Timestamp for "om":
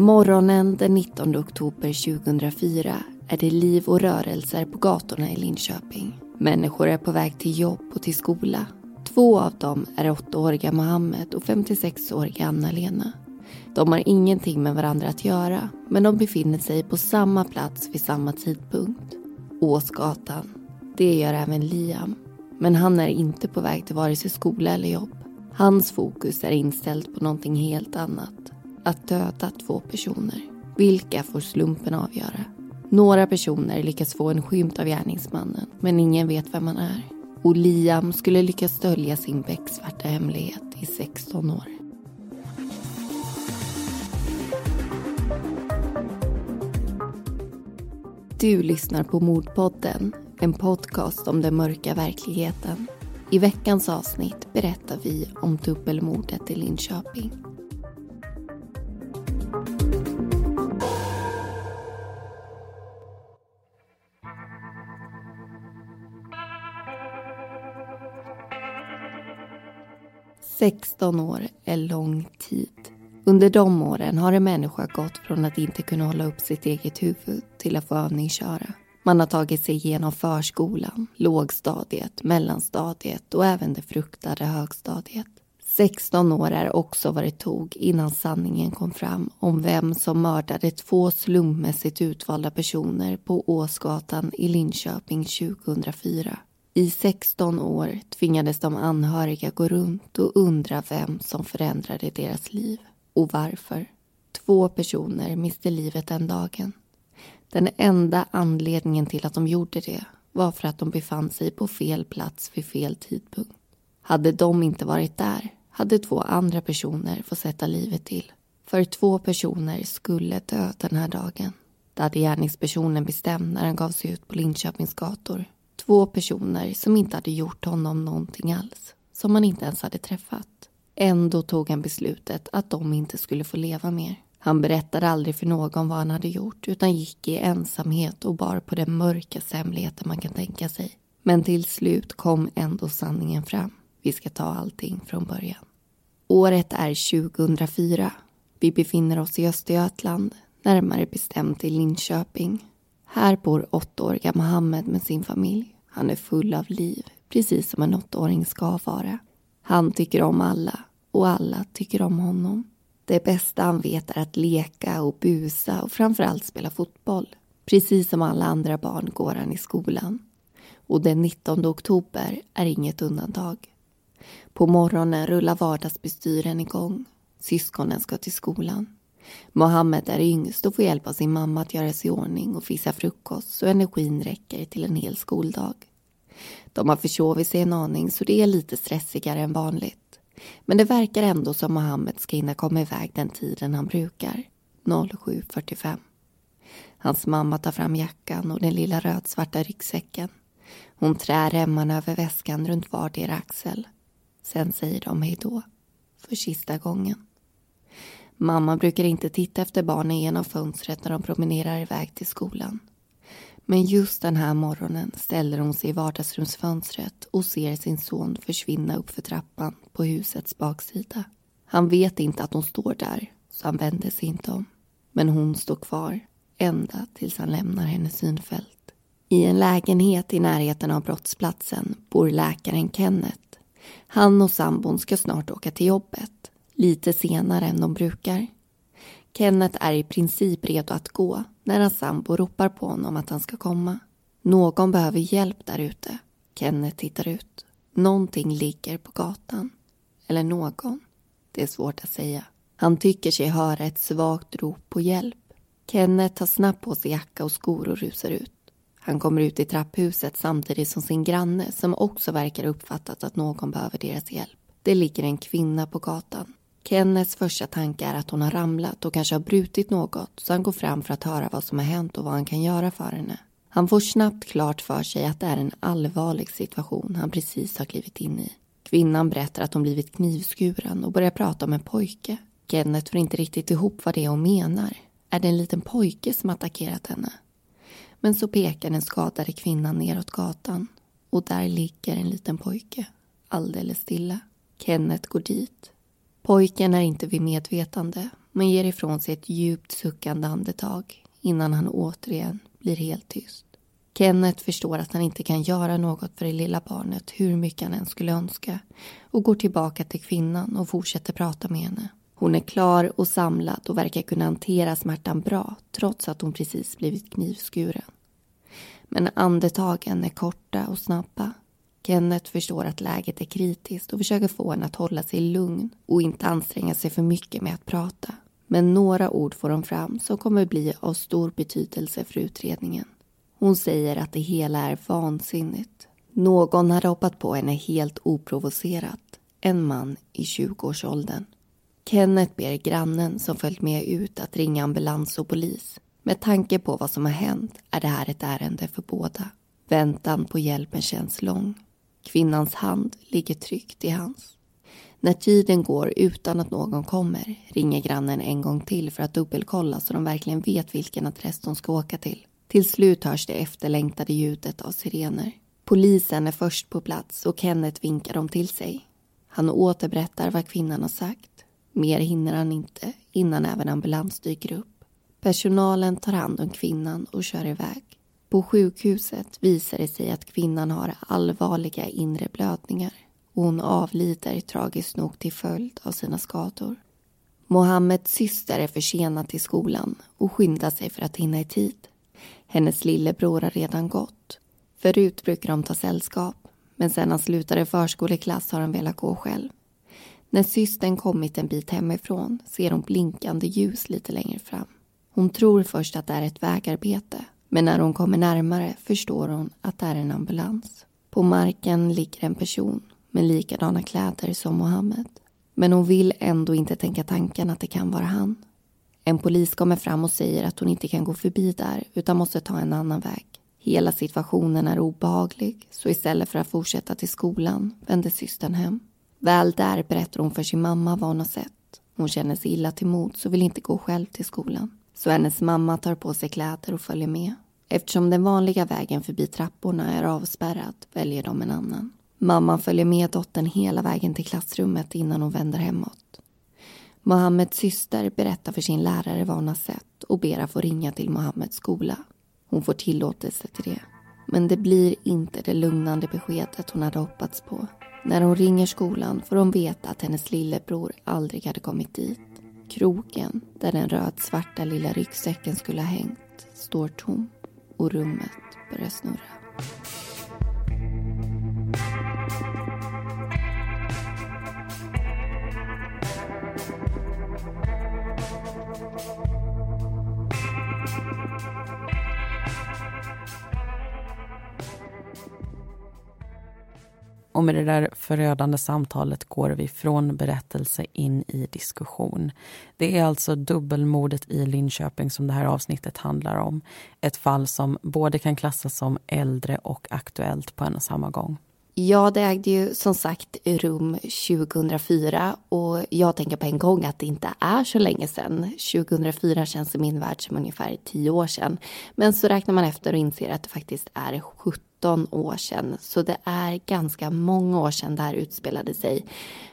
51.28-51.42, 55.40-55.56, 89.38-89.62, 160.22-160.40, 162.02-162.18, 224.52-224.64, 281.64-281.72, 376.60-376.68, 496.56-496.80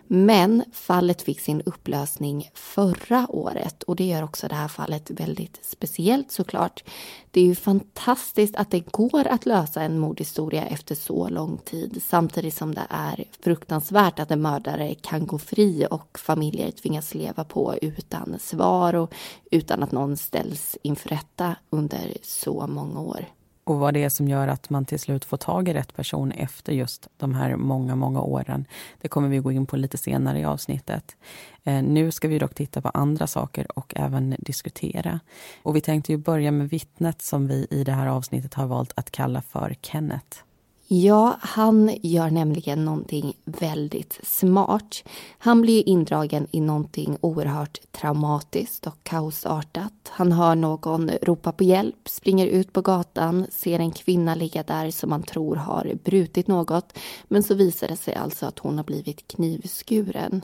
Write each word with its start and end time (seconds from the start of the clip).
Men 0.09 0.63
fallet 0.73 1.21
fick 1.21 1.39
sin 1.39 1.61
upplösning 1.61 2.49
förra 2.53 3.27
året 3.29 3.83
och 3.83 3.95
det 3.95 4.05
gör 4.05 4.23
också 4.23 4.47
det 4.47 4.55
här 4.55 4.67
fallet 4.67 5.11
väldigt 5.11 5.59
speciellt 5.61 6.31
såklart. 6.31 6.83
Det 7.31 7.41
är 7.41 7.45
ju 7.45 7.55
fantastiskt 7.55 8.55
att 8.55 8.71
det 8.71 8.91
går 8.91 9.27
att 9.27 9.45
lösa 9.45 9.81
en 9.81 9.99
mordhistoria 9.99 10.65
efter 10.65 10.95
så 10.95 11.29
lång 11.29 11.57
tid 11.57 12.01
samtidigt 12.05 12.55
som 12.55 12.75
det 12.75 12.87
är 12.89 13.23
fruktansvärt 13.43 14.19
att 14.19 14.31
en 14.31 14.41
mördare 14.41 14.95
kan 14.95 15.27
gå 15.27 15.39
fri 15.39 15.87
och 15.91 16.19
familjer 16.19 16.71
tvingas 16.71 17.15
leva 17.15 17.43
på 17.43 17.75
utan 17.81 18.39
svar 18.39 18.93
och 18.95 19.13
utan 19.51 19.83
att 19.83 19.91
någon 19.91 20.17
ställs 20.17 20.77
inför 20.81 21.09
rätta 21.09 21.55
under 21.69 22.17
så 22.23 22.67
många 22.67 23.01
år 23.01 23.25
och 23.67 23.79
vad 23.79 23.93
det 23.93 24.03
är 24.03 24.09
som 24.09 24.27
gör 24.27 24.47
att 24.47 24.69
man 24.69 24.85
till 24.85 24.99
slut 24.99 25.25
får 25.25 25.37
tag 25.37 25.67
i 25.67 25.73
rätt 25.73 25.95
person 25.95 26.31
efter 26.31 26.73
just 26.73 27.07
de 27.17 27.33
här 27.33 27.55
många, 27.55 27.95
många 27.95 28.21
åren. 28.21 28.65
Det 29.01 29.07
kommer 29.07 29.29
vi 29.29 29.37
gå 29.37 29.51
in 29.51 29.65
på 29.65 29.77
lite 29.77 29.97
senare 29.97 30.39
i 30.39 30.45
avsnittet. 30.45 31.15
Eh, 31.63 31.83
nu 31.83 32.11
ska 32.11 32.27
vi 32.27 32.39
dock 32.39 32.53
titta 32.53 32.81
på 32.81 32.89
andra 32.89 33.27
saker 33.27 33.79
och 33.79 33.93
även 33.95 34.35
diskutera. 34.39 35.19
Och 35.63 35.75
vi 35.75 35.81
tänkte 35.81 36.11
ju 36.11 36.17
börja 36.17 36.51
med 36.51 36.69
vittnet 36.69 37.21
som 37.21 37.47
vi 37.47 37.67
i 37.69 37.83
det 37.83 37.91
här 37.91 38.07
avsnittet 38.07 38.53
har 38.53 38.67
valt 38.67 38.93
att 38.95 39.11
kalla 39.11 39.41
för 39.41 39.75
Kenneth. 39.81 40.46
Ja, 40.89 41.37
han 41.39 41.91
gör 42.01 42.29
nämligen 42.29 42.85
någonting 42.85 43.33
väldigt 43.45 44.19
smart. 44.23 45.03
Han 45.37 45.61
blir 45.61 45.89
indragen 45.89 46.47
i 46.51 46.61
någonting 46.61 47.17
oerhört 47.21 47.79
traumatiskt 47.91 48.87
och 48.87 49.03
kaosartat. 49.03 49.93
Han 50.09 50.31
hör 50.31 50.55
någon 50.55 51.09
ropa 51.21 51.51
på 51.51 51.63
hjälp, 51.63 52.09
springer 52.09 52.47
ut 52.47 52.73
på 52.73 52.81
gatan, 52.81 53.45
ser 53.51 53.79
en 53.79 53.91
kvinna 53.91 54.35
ligga 54.35 54.63
där 54.63 54.91
som 54.91 55.09
man 55.09 55.23
tror 55.23 55.55
har 55.55 55.93
brutit 56.03 56.47
något. 56.47 56.97
Men 57.27 57.43
så 57.43 57.53
visar 57.55 57.87
det 57.87 57.97
sig 57.97 58.15
alltså 58.15 58.45
att 58.45 58.59
hon 58.59 58.77
har 58.77 58.85
blivit 58.85 59.27
knivskuren. 59.27 60.41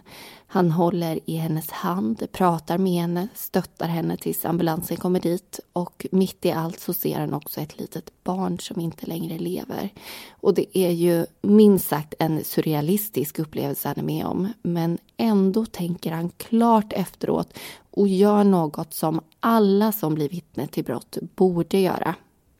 Han 0.53 0.71
håller 0.71 1.19
i 1.25 1.35
hennes 1.35 1.71
hand, 1.71 2.27
pratar 2.31 2.77
med 2.77 3.01
henne, 3.01 3.27
stöttar 3.35 3.87
henne 3.87 4.17
tills 4.17 4.45
ambulansen 4.45 4.97
kommer 4.97 5.19
dit 5.19 5.59
och 5.73 6.05
mitt 6.11 6.45
i 6.45 6.51
allt 6.51 6.79
så 6.79 6.93
ser 6.93 7.19
han 7.19 7.33
också 7.33 7.61
ett 7.61 7.79
litet 7.79 8.23
barn 8.23 8.59
som 8.59 8.79
inte 8.79 9.05
längre 9.05 9.37
lever. 9.37 9.89
Och 10.31 10.53
det 10.53 10.77
är 10.77 10.91
ju 10.91 11.25
minst 11.41 11.87
sagt 11.87 12.13
en 12.19 12.43
surrealistisk 12.43 13.39
upplevelse 13.39 13.87
han 13.87 13.97
är 13.97 14.03
med 14.03 14.25
om. 14.25 14.53
Men 14.61 14.97
ändå 15.17 15.65
tänker 15.65 16.11
han 16.11 16.29
klart 16.29 16.93
efteråt 16.93 17.57
och 17.91 18.07
gör 18.07 18.43
något 18.43 18.93
som 18.93 19.21
alla 19.39 19.91
som 19.91 20.15
blir 20.15 20.29
vittne 20.29 20.67
till 20.67 20.83
brott 20.83 21.17
borde 21.35 21.77
göra. 21.79 22.15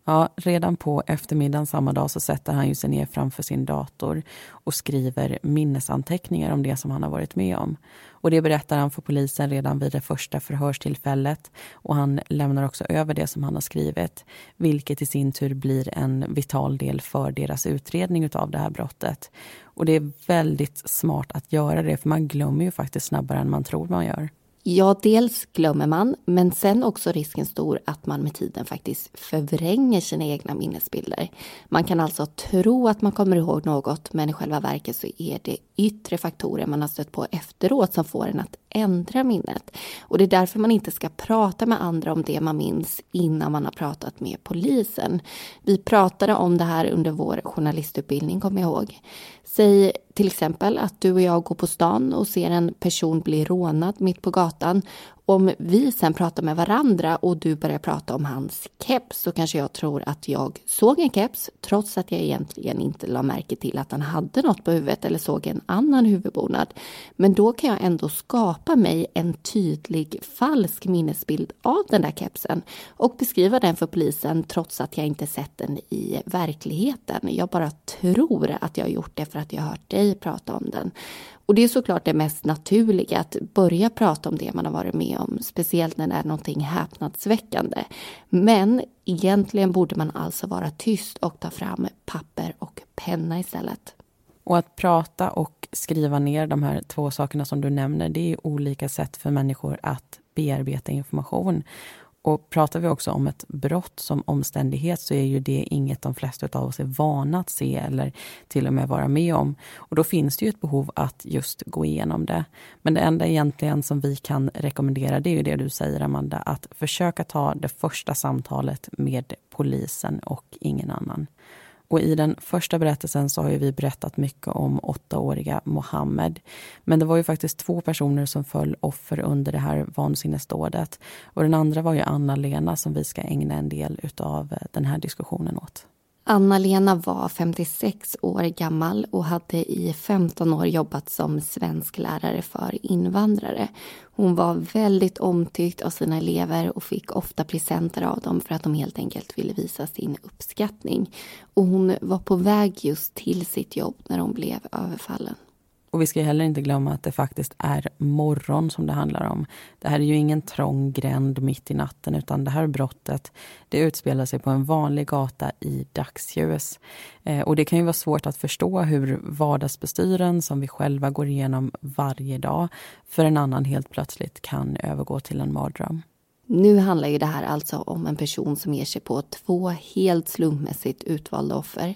Ja, 0.06 0.30
redan 0.36 0.76
på 0.76 1.04
eftermiddagen 1.08 1.66
samma 1.66 1.94
dag 1.94 2.12
så 2.12 2.20
sätter 2.20 2.54
han 2.54 2.68
ju 2.68 2.76
sig 2.76 2.90
ner 2.90 3.06
framför 3.06 3.44
sin 3.44 3.66
dator 3.66 4.24
och 4.50 4.74
skriver 4.74 5.40
minnesanteckningar 5.44 6.52
om 6.52 6.64
det 6.64 6.78
som 6.78 6.92
han 6.92 7.04
har 7.04 7.10
varit 7.10 7.36
med 7.36 7.58
om. 7.58 7.78
Och 8.10 8.32
det 8.32 8.42
berättar 8.42 8.78
han 8.78 8.92
för 8.92 9.02
polisen 9.02 9.50
redan 9.50 9.80
vid 9.80 9.92
det 9.92 10.02
första 10.02 10.40
förhörstillfället 10.40 11.52
och 11.74 11.96
han 11.96 12.20
lämnar 12.28 12.64
också 12.64 12.86
över 12.90 13.14
det 13.14 13.28
som 13.28 13.44
han 13.44 13.54
har 13.54 13.62
skrivit, 13.62 14.26
vilket 14.58 15.02
i 15.02 15.06
sin 15.06 15.32
tur 15.32 15.54
blir 15.54 15.98
en 15.98 16.26
vital 16.30 16.78
del 16.78 17.02
för 17.02 17.32
deras 17.32 17.66
utredning 17.66 18.30
av 18.34 18.52
det 18.52 18.58
här 18.58 18.70
brottet. 18.70 19.32
Och 19.64 19.86
det 19.86 19.96
är 19.96 20.12
väldigt 20.28 20.90
smart 20.90 21.32
att 21.32 21.54
göra 21.54 21.82
det, 21.82 21.98
för 21.98 22.10
man 22.10 22.28
glömmer 22.28 22.66
ju 22.66 22.72
faktiskt 22.72 23.06
snabbare 23.06 23.40
än 23.40 23.50
man 23.50 23.64
tror 23.64 23.88
man 23.88 24.06
gör. 24.06 24.30
Ja, 24.66 24.96
dels 25.02 25.46
glömmer 25.54 25.88
man, 25.88 26.16
men 26.26 26.52
sen 26.52 26.84
också 26.84 27.12
risken 27.12 27.46
stor 27.46 27.80
att 27.86 28.06
man 28.06 28.22
med 28.22 28.34
tiden 28.34 28.66
faktiskt 28.66 29.10
förvränger 29.14 30.02
sina 30.02 30.26
egna 30.26 30.54
minnesbilder. 30.54 31.32
Man 31.70 31.84
kan 31.84 32.00
alltså 32.00 32.26
tro 32.26 32.88
att 32.88 33.02
man 33.02 33.12
kommer 33.12 33.36
ihåg 33.36 33.66
något, 33.66 34.14
men 34.14 34.30
i 34.30 34.34
själva 34.34 34.60
verket 34.60 34.96
så 34.96 35.08
är 35.18 35.40
det 35.44 35.58
yttre 35.78 36.18
faktorer 36.18 36.66
man 36.66 36.82
har 36.82 36.88
stött 36.88 37.12
på 37.12 37.28
efteråt 37.32 37.94
som 37.94 38.06
får 38.06 38.28
en 38.28 38.40
att 38.40 38.56
ändra 38.74 39.24
minnet. 39.24 39.78
Och 40.02 40.18
det 40.18 40.24
är 40.24 40.28
därför 40.28 40.60
man 40.60 40.72
inte 40.72 40.92
ska 40.92 41.10
prata 41.10 41.66
med 41.66 41.84
andra 41.84 42.14
om 42.14 42.24
det 42.24 42.42
man 42.42 42.58
minns 42.58 43.02
innan 43.12 43.52
man 43.52 43.66
har 43.66 43.72
pratat 43.72 44.20
med 44.20 44.38
polisen. 44.44 45.22
Vi 45.62 45.78
pratade 45.78 46.36
om 46.36 46.58
det 46.58 46.64
här 46.64 46.86
under 46.86 47.12
vår 47.12 47.42
journalistutbildning, 47.44 48.40
kommer 48.40 48.62
jag 48.62 48.72
ihåg. 48.72 49.00
Säg 49.44 49.92
till 50.14 50.28
exempel 50.28 50.78
att 50.78 51.02
du 51.02 51.14
och 51.14 51.22
jag 51.22 51.44
går 51.44 51.56
på 51.56 51.68
stan 51.68 52.14
och 52.14 52.28
ser 52.28 52.52
en 52.52 52.74
person 52.80 53.20
bli 53.20 53.46
rånad 53.46 54.02
mitt 54.02 54.22
på 54.22 54.32
gatan 54.32 54.82
om 55.26 55.52
vi 55.58 55.92
sen 55.92 56.14
pratar 56.14 56.44
med 56.44 56.56
varandra 56.56 57.16
och 57.16 57.38
du 57.38 57.56
börjar 57.56 57.80
prata 57.80 58.16
om 58.16 58.26
hans 58.26 58.68
keps 58.86 59.22
så 59.22 59.32
kanske 59.32 59.58
jag 59.58 59.74
tror 59.74 60.04
att 60.06 60.28
jag 60.28 60.60
såg 60.66 61.00
en 61.00 61.10
keps 61.10 61.50
trots 61.62 61.98
att 61.98 62.12
jag 62.12 62.22
egentligen 62.22 62.82
inte 62.82 63.08
la 63.08 63.24
märke 63.24 63.56
till 63.56 63.78
att 63.78 63.92
han 63.92 64.02
hade 64.02 64.42
något 64.42 64.64
på 64.64 64.72
huvudet 64.72 65.06
eller 65.06 65.20
såg 65.20 65.48
en 65.48 65.62
annan 65.66 66.06
huvudbonad. 66.06 66.74
Men 67.16 67.34
då 67.34 67.54
kan 67.54 67.70
jag 67.70 67.82
ändå 67.82 68.10
skapa 68.10 68.76
mig 68.76 69.06
en 69.14 69.34
tydlig 69.34 70.20
falsk 70.24 70.86
minnesbild 70.86 71.52
av 71.62 71.84
den 71.90 72.02
där 72.02 72.12
kepsen 72.12 72.62
och 72.88 73.16
beskriva 73.20 73.60
den 73.60 73.76
för 73.76 73.88
polisen 73.88 74.44
trots 74.44 74.82
att 74.82 74.98
jag 74.98 75.08
inte 75.08 75.28
sett 75.28 75.58
den 75.58 75.78
i 75.78 76.22
verkligheten. 76.26 77.20
Jag 77.24 77.50
bara 77.50 77.72
tror 77.72 78.58
att 78.62 78.78
jag 78.78 78.86
har 78.86 78.92
gjort 78.92 79.12
det 79.14 79.26
för 79.26 79.40
att 79.40 79.54
jag 79.54 79.62
har 79.62 79.70
hört 79.70 79.90
dig 79.90 80.16
prata 80.16 80.54
om 80.54 80.70
den. 80.72 80.92
Och 81.46 81.56
det 81.56 81.64
är 81.64 81.68
såklart 81.68 82.06
det 82.06 82.14
mest 82.14 82.46
naturliga 82.46 83.20
att 83.20 83.38
börja 83.54 83.90
prata 83.90 84.30
om 84.30 84.38
det 84.38 84.54
man 84.54 84.66
har 84.66 84.74
varit 84.74 84.94
med 84.94 85.18
om, 85.20 85.40
speciellt 85.42 85.98
när 85.98 86.08
det 86.08 86.14
är 86.14 86.24
någonting 86.24 86.60
häpnadsväckande. 86.60 87.84
Men 88.30 88.82
egentligen 89.06 89.72
borde 89.72 89.96
man 89.96 90.12
alltså 90.12 90.48
vara 90.48 90.72
tyst 90.72 91.18
och 91.18 91.40
ta 91.40 91.50
fram 91.50 91.88
papper 92.06 92.56
och 92.60 92.82
penna 92.96 93.40
istället. 93.40 93.96
Och 94.44 94.58
att 94.58 94.76
prata 94.76 95.30
och 95.30 95.68
skriva 95.72 96.20
ner 96.20 96.48
de 96.48 96.64
här 96.64 96.82
två 96.82 97.12
sakerna 97.12 97.46
som 97.46 97.62
du 97.62 97.70
nämner, 97.70 98.10
det 98.10 98.32
är 98.32 98.48
olika 98.48 98.90
sätt 98.90 99.18
för 99.18 99.32
människor 99.32 99.80
att 99.84 100.20
bearbeta 100.36 100.92
information. 100.92 101.64
Och 102.24 102.50
pratar 102.50 102.80
vi 102.80 102.88
också 102.88 103.12
om 103.12 103.28
ett 103.28 103.46
brott 103.48 104.00
som 104.00 104.24
omständighet 104.26 105.00
så 105.00 105.14
är 105.14 105.24
ju 105.24 105.40
det 105.40 105.68
inget 105.70 106.02
de 106.02 106.16
flesta 106.16 106.60
av 106.60 106.68
oss 106.68 106.80
är 106.80 106.84
vana 106.84 107.40
att 107.40 107.50
se 107.50 107.76
eller 107.76 108.12
till 108.48 108.68
och 108.68 108.74
med 108.74 108.88
vara 108.88 109.08
med 109.08 109.36
om. 109.36 109.56
Och 109.76 109.96
då 109.96 110.04
finns 110.04 110.38
det 110.38 110.46
ju 110.46 110.50
ett 110.50 110.62
behov 110.62 110.92
att 110.96 111.22
just 111.26 111.64
gå 111.66 111.86
igenom 111.86 112.26
det. 112.26 112.46
Men 112.82 112.94
det 112.94 113.00
enda 113.00 113.28
egentligen 113.28 113.84
som 113.84 114.00
vi 114.00 114.16
kan 114.16 114.50
rekommendera 114.54 115.20
det 115.20 115.30
är 115.30 115.34
ju 115.34 115.44
det 115.44 115.56
du 115.56 115.70
säger 115.70 116.02
Amanda, 116.02 116.38
att 116.38 116.68
försöka 116.72 117.24
ta 117.24 117.56
det 117.56 117.70
första 117.70 118.16
samtalet 118.16 118.90
med 118.92 119.34
polisen 119.50 120.20
och 120.20 120.46
ingen 120.60 120.92
annan. 120.92 121.28
Och 121.94 122.02
i 122.02 122.16
den 122.16 122.36
första 122.40 122.80
berättelsen 122.80 123.30
så 123.30 123.42
har 123.42 123.50
vi 123.50 123.72
berättat 123.72 124.18
mycket 124.18 124.48
om 124.48 124.80
åttaåriga 124.84 125.62
Mohammed. 125.64 126.40
Men 126.84 127.00
det 127.00 127.06
var 127.06 127.18
ju 127.18 127.24
faktiskt 127.24 127.58
två 127.58 127.82
personer 127.82 128.26
som 128.26 128.44
föll 128.44 128.76
offer 128.80 129.20
under 129.20 129.52
det 129.52 129.58
här 129.58 129.86
vansinnesdådet. 129.96 131.00
Och 131.24 131.44
den 131.44 131.54
andra 131.54 131.82
var 131.82 131.94
ju 131.94 132.02
Anna-Lena 132.02 132.76
som 132.76 132.94
vi 132.94 133.04
ska 133.04 133.22
ägna 133.22 133.56
en 133.56 133.70
del 133.70 134.00
av 134.18 134.54
eh, 134.54 134.68
den 134.72 134.86
här 134.86 134.98
diskussionen 134.98 135.58
åt. 135.58 135.88
Anna-Lena 136.26 136.96
var 136.96 137.30
56 137.30 138.18
år 138.22 138.44
gammal 138.44 139.06
och 139.12 139.26
hade 139.26 139.72
i 139.72 139.94
15 139.94 140.54
år 140.54 140.68
jobbat 140.68 141.10
som 141.10 141.42
svensklärare 141.42 142.42
för 142.42 142.86
invandrare. 142.86 143.68
Hon 144.02 144.36
var 144.36 144.56
väldigt 144.56 145.18
omtyckt 145.18 145.82
av 145.82 145.90
sina 145.90 146.18
elever 146.18 146.78
och 146.78 146.84
fick 146.84 147.16
ofta 147.16 147.44
presenter 147.44 148.02
av 148.02 148.20
dem 148.20 148.42
för 148.42 148.56
att 148.56 148.64
de 148.64 148.74
helt 148.74 149.00
enkelt 149.00 149.38
ville 149.38 149.54
visa 149.54 149.88
sin 149.88 150.18
uppskattning. 150.24 151.16
Och 151.54 151.66
hon 151.66 151.96
var 152.02 152.20
på 152.20 152.36
väg 152.36 152.86
just 152.86 153.14
till 153.14 153.46
sitt 153.46 153.76
jobb 153.76 153.96
när 154.08 154.20
hon 154.20 154.34
blev 154.34 154.60
överfallen. 154.72 155.36
Och 155.94 156.02
vi 156.02 156.08
ska 156.08 156.22
heller 156.22 156.46
inte 156.46 156.62
glömma 156.62 156.94
att 156.94 157.04
det 157.04 157.12
faktiskt 157.12 157.54
är 157.58 157.88
morgon 157.98 158.72
som 158.72 158.88
det 158.88 158.94
handlar 158.94 159.24
om. 159.24 159.46
Det 159.80 159.88
här 159.88 160.00
är 160.00 160.04
ju 160.04 160.16
ingen 160.16 160.42
trång 160.42 160.92
gränd 160.92 161.42
mitt 161.42 161.72
i 161.72 161.74
natten 161.74 162.16
utan 162.16 162.44
det 162.44 162.52
här 162.52 162.68
brottet 162.68 163.32
det 163.70 163.80
utspelar 163.80 164.26
sig 164.26 164.40
på 164.40 164.50
en 164.50 164.64
vanlig 164.64 165.08
gata 165.08 165.52
i 165.60 165.86
dagsljus. 165.92 166.80
Eh, 167.24 167.42
och 167.42 167.56
det 167.56 167.66
kan 167.66 167.80
ju 167.80 167.86
vara 167.86 167.94
svårt 167.94 168.26
att 168.26 168.38
förstå 168.38 168.82
hur 168.82 169.20
vardagsbestyren 169.24 170.42
som 170.42 170.60
vi 170.60 170.68
själva 170.68 171.10
går 171.10 171.28
igenom 171.28 171.72
varje 171.80 172.38
dag 172.38 172.68
för 173.10 173.26
en 173.26 173.38
annan 173.38 173.66
helt 173.66 173.90
plötsligt 173.90 174.42
kan 174.42 174.78
övergå 174.78 175.20
till 175.20 175.42
en 175.42 175.54
mardröm. 175.54 176.02
Nu 176.46 176.78
handlar 176.78 177.08
ju 177.08 177.18
det 177.18 177.26
här 177.26 177.44
alltså 177.44 177.78
om 177.78 178.08
en 178.08 178.16
person 178.16 178.56
som 178.56 178.74
ger 178.74 178.86
sig 178.86 179.02
på 179.02 179.22
två 179.22 179.70
helt 179.70 180.30
slumpmässigt 180.30 181.04
utvalda 181.04 181.56
offer. 181.56 181.96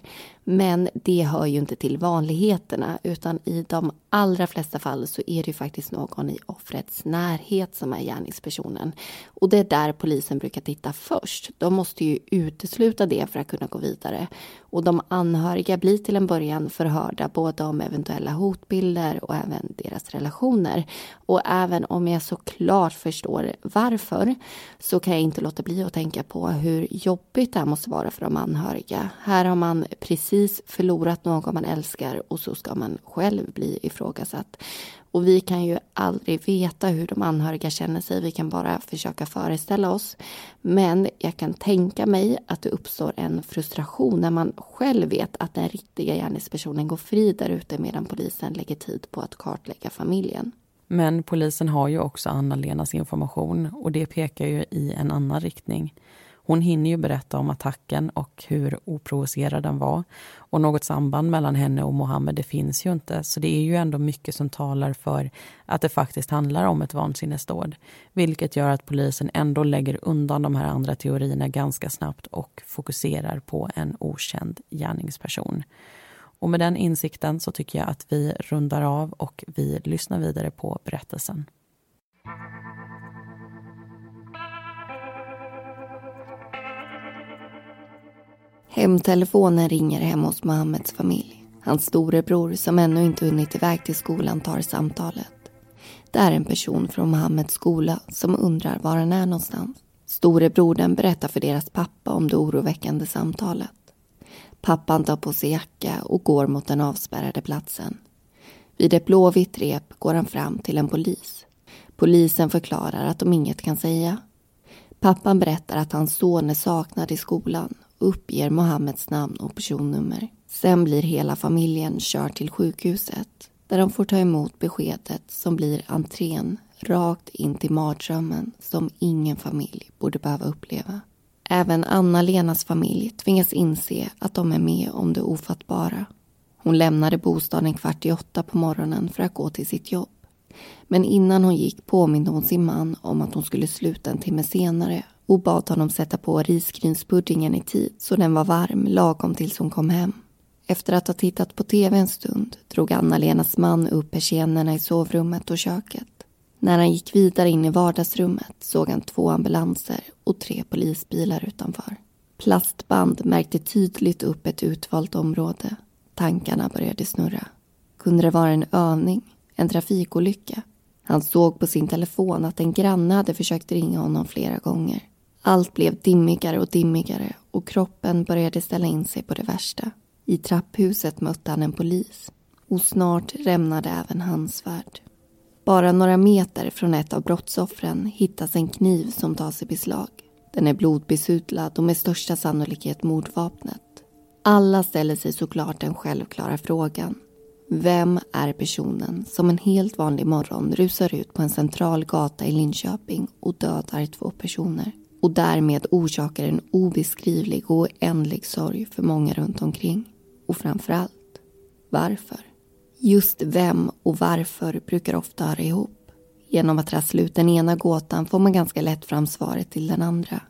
Men 0.50 0.90
det 0.94 1.24
hör 1.24 1.46
ju 1.46 1.58
inte 1.58 1.76
till 1.76 1.98
vanligheterna 1.98 3.00
utan 3.04 3.40
i 3.46 3.66
de 3.70 3.92
allra 4.10 4.48
flesta 4.48 4.80
fall 4.80 5.08
så 5.08 5.22
är 5.28 5.44
det 5.44 5.48
ju 5.48 5.54
faktiskt 5.54 5.92
någon 5.92 6.30
i 6.30 6.38
offrets 6.46 7.06
närhet 7.06 7.76
som 7.76 7.94
är 7.94 8.02
gärningspersonen. 8.02 8.92
Och 9.26 9.50
det 9.50 9.58
är 9.58 9.64
där 9.64 9.94
polisen 9.94 10.38
brukar 10.38 10.62
titta 10.62 10.94
först. 10.94 11.50
De 11.58 11.74
måste 11.74 12.06
ju 12.06 12.20
utesluta 12.32 13.06
det 13.06 13.30
för 13.30 13.40
att 13.40 13.48
kunna 13.48 13.68
gå 13.68 13.78
vidare. 13.78 14.28
Och 14.60 14.84
de 14.84 15.02
anhöriga 15.08 15.78
blir 15.78 15.98
till 15.98 16.16
en 16.16 16.28
början 16.28 16.70
förhörda 16.70 17.30
både 17.34 17.64
om 17.64 17.82
eventuella 17.82 18.32
hotbilder 18.32 19.24
och 19.24 19.36
även 19.36 19.74
deras 19.78 20.10
relationer. 20.10 20.88
Och 21.12 21.42
även 21.46 21.86
om 21.86 22.08
jag 22.08 22.22
såklart 22.22 22.94
förstår 22.94 23.56
varför 23.62 24.36
så 24.80 25.00
kan 25.00 25.14
jag 25.14 25.22
inte 25.22 25.42
låta 25.42 25.64
bli 25.64 25.84
att 25.84 25.94
tänka 25.94 26.24
på 26.24 26.48
hur 26.48 26.88
jobbigt 26.92 27.54
det 27.54 27.60
här 27.60 27.66
måste 27.66 27.90
vara 27.90 28.12
för 28.12 28.22
de 28.22 28.38
anhöriga. 28.38 29.10
Här 29.20 29.46
har 29.46 29.56
man 29.56 29.86
precis 30.00 30.37
förlorat 30.66 31.26
någon 31.26 31.54
man 31.54 31.66
älskar 31.66 32.22
och 32.28 32.40
så 32.40 32.56
ska 32.56 32.76
man 32.76 32.98
själv 33.04 33.52
bli 33.52 33.80
ifrågasatt. 33.82 34.58
Och 35.12 35.28
vi 35.28 35.40
kan 35.42 35.66
ju 35.66 35.78
aldrig 35.94 36.42
veta 36.46 36.88
hur 36.88 37.08
de 37.08 37.22
anhöriga 37.22 37.70
känner 37.70 38.02
sig. 38.02 38.22
Vi 38.22 38.32
kan 38.32 38.50
bara 38.50 38.80
försöka 38.80 39.26
föreställa 39.26 39.92
oss. 39.92 40.18
Men 40.62 41.08
jag 41.20 41.38
kan 41.38 41.54
tänka 41.54 42.06
mig 42.06 42.38
att 42.48 42.62
det 42.62 42.70
uppstår 42.70 43.14
en 43.16 43.44
frustration 43.44 44.22
när 44.22 44.32
man 44.32 44.54
själv 44.58 45.10
vet 45.10 45.36
att 45.40 45.54
den 45.54 45.70
riktiga 45.70 46.16
gärningspersonen 46.16 46.88
går 46.88 46.98
fri 46.98 47.34
där 47.34 47.50
ute 47.50 47.78
medan 47.78 48.06
polisen 48.06 48.54
lägger 48.54 48.76
tid 48.76 49.08
på 49.12 49.22
att 49.22 49.36
kartlägga 49.36 49.90
familjen. 49.90 50.52
Men 50.88 51.24
polisen 51.24 51.70
har 51.70 51.88
ju 51.88 52.00
också 52.00 52.30
Anna-Lenas 52.30 52.94
information 52.94 53.70
och 53.74 53.92
det 53.92 54.06
pekar 54.06 54.48
ju 54.48 54.66
i 54.72 54.94
en 54.94 55.12
annan 55.12 55.40
riktning. 55.40 55.94
Hon 56.48 56.62
hinner 56.62 56.90
ju 56.90 56.98
berätta 56.98 57.38
om 57.38 57.50
attacken 57.50 58.10
och 58.10 58.44
hur 58.48 58.80
oprovocerad 58.86 59.64
den 59.64 59.78
var. 59.78 60.04
Och 60.36 60.62
något 60.62 60.84
samband 60.84 61.32
mellan 61.32 61.56
henne 61.56 61.84
och 61.84 61.94
Mohammed 61.94 62.36
det 62.36 62.44
finns 62.44 62.86
ju 62.86 62.92
inte. 62.92 63.24
Så 63.24 63.40
det 63.40 63.56
är 63.56 63.62
ju 63.62 63.76
ändå 63.76 63.98
mycket 63.98 64.36
som 64.36 64.50
talar 64.50 64.94
för 64.94 65.32
att 65.66 65.82
det 65.82 65.90
faktiskt 65.90 66.30
handlar 66.30 66.66
om 66.66 66.82
ett 66.82 66.94
vansinnesdåd. 66.94 67.76
Vilket 68.14 68.56
gör 68.56 68.70
att 68.70 68.86
polisen 68.86 69.30
ändå 69.34 69.64
lägger 69.64 70.00
undan 70.02 70.42
de 70.42 70.56
här 70.56 70.66
andra 70.66 70.96
teorierna 70.96 71.48
ganska 71.48 71.90
snabbt 71.90 72.28
och 72.28 72.62
fokuserar 72.66 73.40
på 73.40 73.70
en 73.76 73.98
okänd 74.00 74.60
gärningsperson. 74.70 75.64
Och 76.40 76.50
med 76.50 76.60
den 76.60 76.78
insikten 76.78 77.40
så 77.40 77.52
tycker 77.52 77.80
jag 77.80 77.90
att 77.90 78.06
vi 78.10 78.34
rundar 78.40 78.82
av 78.82 79.12
och 79.12 79.44
vi 79.48 79.80
lyssnar 79.84 80.20
vidare 80.20 80.52
på 80.52 80.80
berättelsen. 80.84 81.46
Hemtelefonen 88.78 89.70
ringer 89.70 90.00
hemma 90.00 90.28
hos 90.28 90.44
Mohammeds 90.44 90.92
familj. 90.92 91.44
Hans 91.62 91.86
storebror 91.86 92.54
som 92.54 92.80
ännu 92.80 93.06
inte 93.06 93.26
hunnit 93.26 93.56
iväg 93.56 93.86
till 93.86 93.96
skolan 93.96 94.42
tar 94.42 94.62
samtalet. 94.62 95.52
Det 96.12 96.20
är 96.20 96.32
en 96.32 96.46
person 96.46 96.88
från 96.88 97.10
Mohammeds 97.10 97.54
skola 97.54 98.00
som 98.10 98.36
undrar 98.40 98.80
var 98.80 98.98
han 98.98 99.14
är 99.14 99.26
någonstans. 99.26 99.78
Storebrodern 100.06 100.96
berättar 100.96 101.28
för 101.28 101.40
deras 101.40 101.70
pappa 101.70 102.12
om 102.12 102.28
det 102.28 102.38
oroväckande 102.38 103.06
samtalet. 103.06 103.94
Pappan 104.62 105.04
tar 105.04 105.18
på 105.18 105.34
sig 105.34 105.52
jacka 105.52 106.02
och 106.04 106.24
går 106.24 106.48
mot 106.48 106.68
den 106.68 106.82
avspärrade 106.82 107.42
platsen. 107.42 107.98
Vid 108.78 108.94
ett 108.94 109.06
blåvitt 109.06 109.58
rep 109.58 110.00
går 110.00 110.14
han 110.14 110.26
fram 110.26 110.60
till 110.60 110.78
en 110.78 110.88
polis. 110.88 111.46
Polisen 111.96 112.50
förklarar 112.50 113.06
att 113.06 113.20
de 113.20 113.34
inget 113.34 113.62
kan 113.62 113.78
säga. 113.78 114.18
Pappan 115.00 115.40
berättar 115.40 115.78
att 115.78 115.92
hans 115.92 116.16
son 116.16 116.50
är 116.50 116.54
saknad 116.54 117.12
i 117.12 117.18
skolan 117.18 117.74
uppger 117.98 118.50
Mohammeds 118.50 119.10
namn 119.10 119.36
och 119.36 119.56
personnummer. 119.56 120.28
Sen 120.48 120.84
blir 120.84 121.02
hela 121.02 121.36
familjen 121.36 122.00
körd 122.00 122.36
till 122.36 122.50
sjukhuset 122.50 123.50
där 123.68 123.78
de 123.78 123.90
får 123.90 124.06
ta 124.06 124.18
emot 124.18 124.60
beskedet 124.60 125.22
som 125.28 125.56
blir 125.56 125.82
entrén 125.88 126.58
rakt 126.80 127.30
in 127.30 127.56
till 127.56 127.72
mardrömmen 127.72 128.52
som 128.60 128.90
ingen 129.00 129.36
familj 129.36 129.90
borde 130.00 130.20
behöva 130.20 130.46
uppleva. 130.46 131.02
Även 131.50 131.84
Anna-Lenas 131.84 132.66
familj 132.66 133.10
tvingas 133.10 133.54
inse 133.54 134.10
att 134.20 134.34
de 134.34 134.52
är 134.52 134.60
med 134.60 134.90
om 134.94 135.14
det 135.14 135.22
ofattbara. 135.22 136.06
Hon 136.58 136.78
lämnade 136.78 137.18
bostaden 137.18 137.74
kvart 137.74 138.06
i 138.06 138.12
åtta 138.12 138.44
på 138.44 138.58
morgonen 138.58 139.10
för 139.10 139.24
att 139.24 139.34
gå 139.34 139.50
till 139.50 139.68
sitt 139.68 139.92
jobb. 139.92 140.10
Men 140.88 141.04
innan 141.04 141.44
hon 141.44 141.56
gick 141.56 141.86
påminde 141.86 142.32
hon 142.32 142.44
sin 142.44 142.66
man 142.66 142.96
om 143.02 143.22
att 143.22 143.34
hon 143.34 143.44
skulle 143.44 143.68
sluta 143.68 144.12
en 144.12 144.18
timme 144.18 144.44
senare 144.44 145.04
och 145.28 145.40
bad 145.40 145.70
honom 145.70 145.90
sätta 145.90 146.18
på 146.18 146.40
risgrynspuddingen 146.40 147.56
i 147.56 147.62
tid 147.62 147.94
så 147.98 148.16
den 148.16 148.34
var 148.34 148.46
varm 148.46 148.88
lagom 148.88 149.36
tills 149.36 149.58
hon 149.58 149.70
kom 149.70 149.90
hem. 149.90 150.14
Efter 150.68 150.94
att 150.94 151.08
ha 151.08 151.14
tittat 151.14 151.56
på 151.56 151.64
tv 151.64 151.98
en 151.98 152.08
stund 152.08 152.58
drog 152.68 152.94
Anna-Lenas 152.94 153.58
man 153.58 153.88
upp 153.88 154.12
persiennerna 154.12 154.74
i 154.74 154.80
sovrummet 154.80 155.52
och 155.52 155.58
köket. 155.58 156.08
När 156.60 156.78
han 156.78 156.92
gick 156.92 157.16
vidare 157.16 157.50
in 157.50 157.66
i 157.66 157.70
vardagsrummet 157.70 158.56
såg 158.60 158.90
han 158.90 159.02
två 159.02 159.30
ambulanser 159.30 160.00
och 160.24 160.40
tre 160.40 160.64
polisbilar 160.70 161.46
utanför. 161.48 161.96
Plastband 162.38 163.26
märkte 163.26 163.60
tydligt 163.60 164.24
upp 164.24 164.48
ett 164.48 164.64
utvalt 164.64 165.16
område. 165.16 165.76
Tankarna 166.14 166.70
började 166.70 167.06
snurra. 167.06 167.48
Kunde 167.98 168.24
det 168.24 168.32
vara 168.32 168.50
en 168.50 168.66
övning? 168.72 169.22
En 169.56 169.70
trafikolycka? 169.70 170.62
Han 171.04 171.22
såg 171.22 171.60
på 171.60 171.68
sin 171.68 171.88
telefon 171.88 172.46
att 172.46 172.60
en 172.60 172.72
granne 172.72 173.14
hade 173.14 173.34
försökt 173.34 173.72
ringa 173.72 174.00
honom 174.00 174.26
flera 174.26 174.58
gånger. 174.58 175.07
Allt 175.48 175.74
blev 175.74 176.00
dimmigare 176.02 176.60
och 176.60 176.68
dimmigare 176.68 177.36
och 177.52 177.68
kroppen 177.68 178.24
började 178.24 178.62
ställa 178.62 178.88
in 178.88 179.06
sig 179.06 179.24
på 179.24 179.34
det 179.34 179.44
värsta. 179.44 179.92
I 180.26 180.38
trapphuset 180.38 181.22
mötte 181.22 181.52
han 181.52 181.64
en 181.64 181.72
polis 181.72 182.32
och 182.70 182.82
snart 182.82 183.36
rämnade 183.36 183.90
även 183.90 184.22
hans 184.22 184.66
värld. 184.66 185.02
Bara 185.66 185.92
några 185.92 186.18
meter 186.18 186.70
från 186.70 186.94
ett 186.94 187.14
av 187.14 187.22
brottsoffren 187.22 188.06
hittas 188.06 188.56
en 188.56 188.68
kniv 188.68 189.12
som 189.12 189.36
tas 189.36 189.62
i 189.62 189.66
beslag. 189.66 190.08
Den 190.54 190.68
är 190.68 190.74
blodbesudlad 190.74 191.78
och 191.78 191.84
med 191.84 191.98
största 191.98 192.36
sannolikhet 192.36 193.04
mordvapnet. 193.04 194.04
Alla 194.44 194.84
ställer 194.84 195.16
sig 195.16 195.34
såklart 195.34 195.82
den 195.82 195.96
självklara 195.96 196.58
frågan. 196.58 197.16
Vem 197.70 198.20
är 198.34 198.54
personen 198.54 199.26
som 199.28 199.50
en 199.50 199.58
helt 199.58 199.98
vanlig 199.98 200.26
morgon 200.26 200.74
rusar 200.76 201.16
ut 201.16 201.34
på 201.34 201.42
en 201.42 201.50
central 201.50 202.06
gata 202.06 202.46
i 202.46 202.52
Linköping 202.52 203.28
och 203.40 203.56
dödar 203.58 204.06
två 204.06 204.32
personer? 204.32 204.92
Och 205.22 205.32
därmed 205.32 205.86
orsakar 205.92 206.44
en 206.44 206.62
obeskrivlig 206.72 207.72
och 207.72 207.78
oändlig 207.78 208.46
sorg 208.46 208.86
för 208.86 209.04
många 209.04 209.34
runt 209.34 209.62
omkring. 209.62 210.06
Och 210.48 210.58
framför 210.58 210.94
allt, 210.94 211.40
varför? 211.90 212.40
Just 213.00 213.42
vem 213.42 213.92
och 214.04 214.18
varför 214.18 214.82
brukar 214.86 215.16
ofta 215.16 215.46
höra 215.46 215.62
ihop. 215.64 216.12
Genom 216.50 216.80
att 216.80 216.94
rassla 216.94 217.22
ut 217.22 217.36
den 217.36 217.50
ena 217.50 217.76
gåtan 217.76 218.26
får 218.26 218.40
man 218.40 218.52
ganska 218.54 218.82
lätt 218.82 219.06
fram 219.06 219.28
svaret 219.28 219.70
till 219.70 219.88
den 219.88 220.02
andra. 220.02 220.42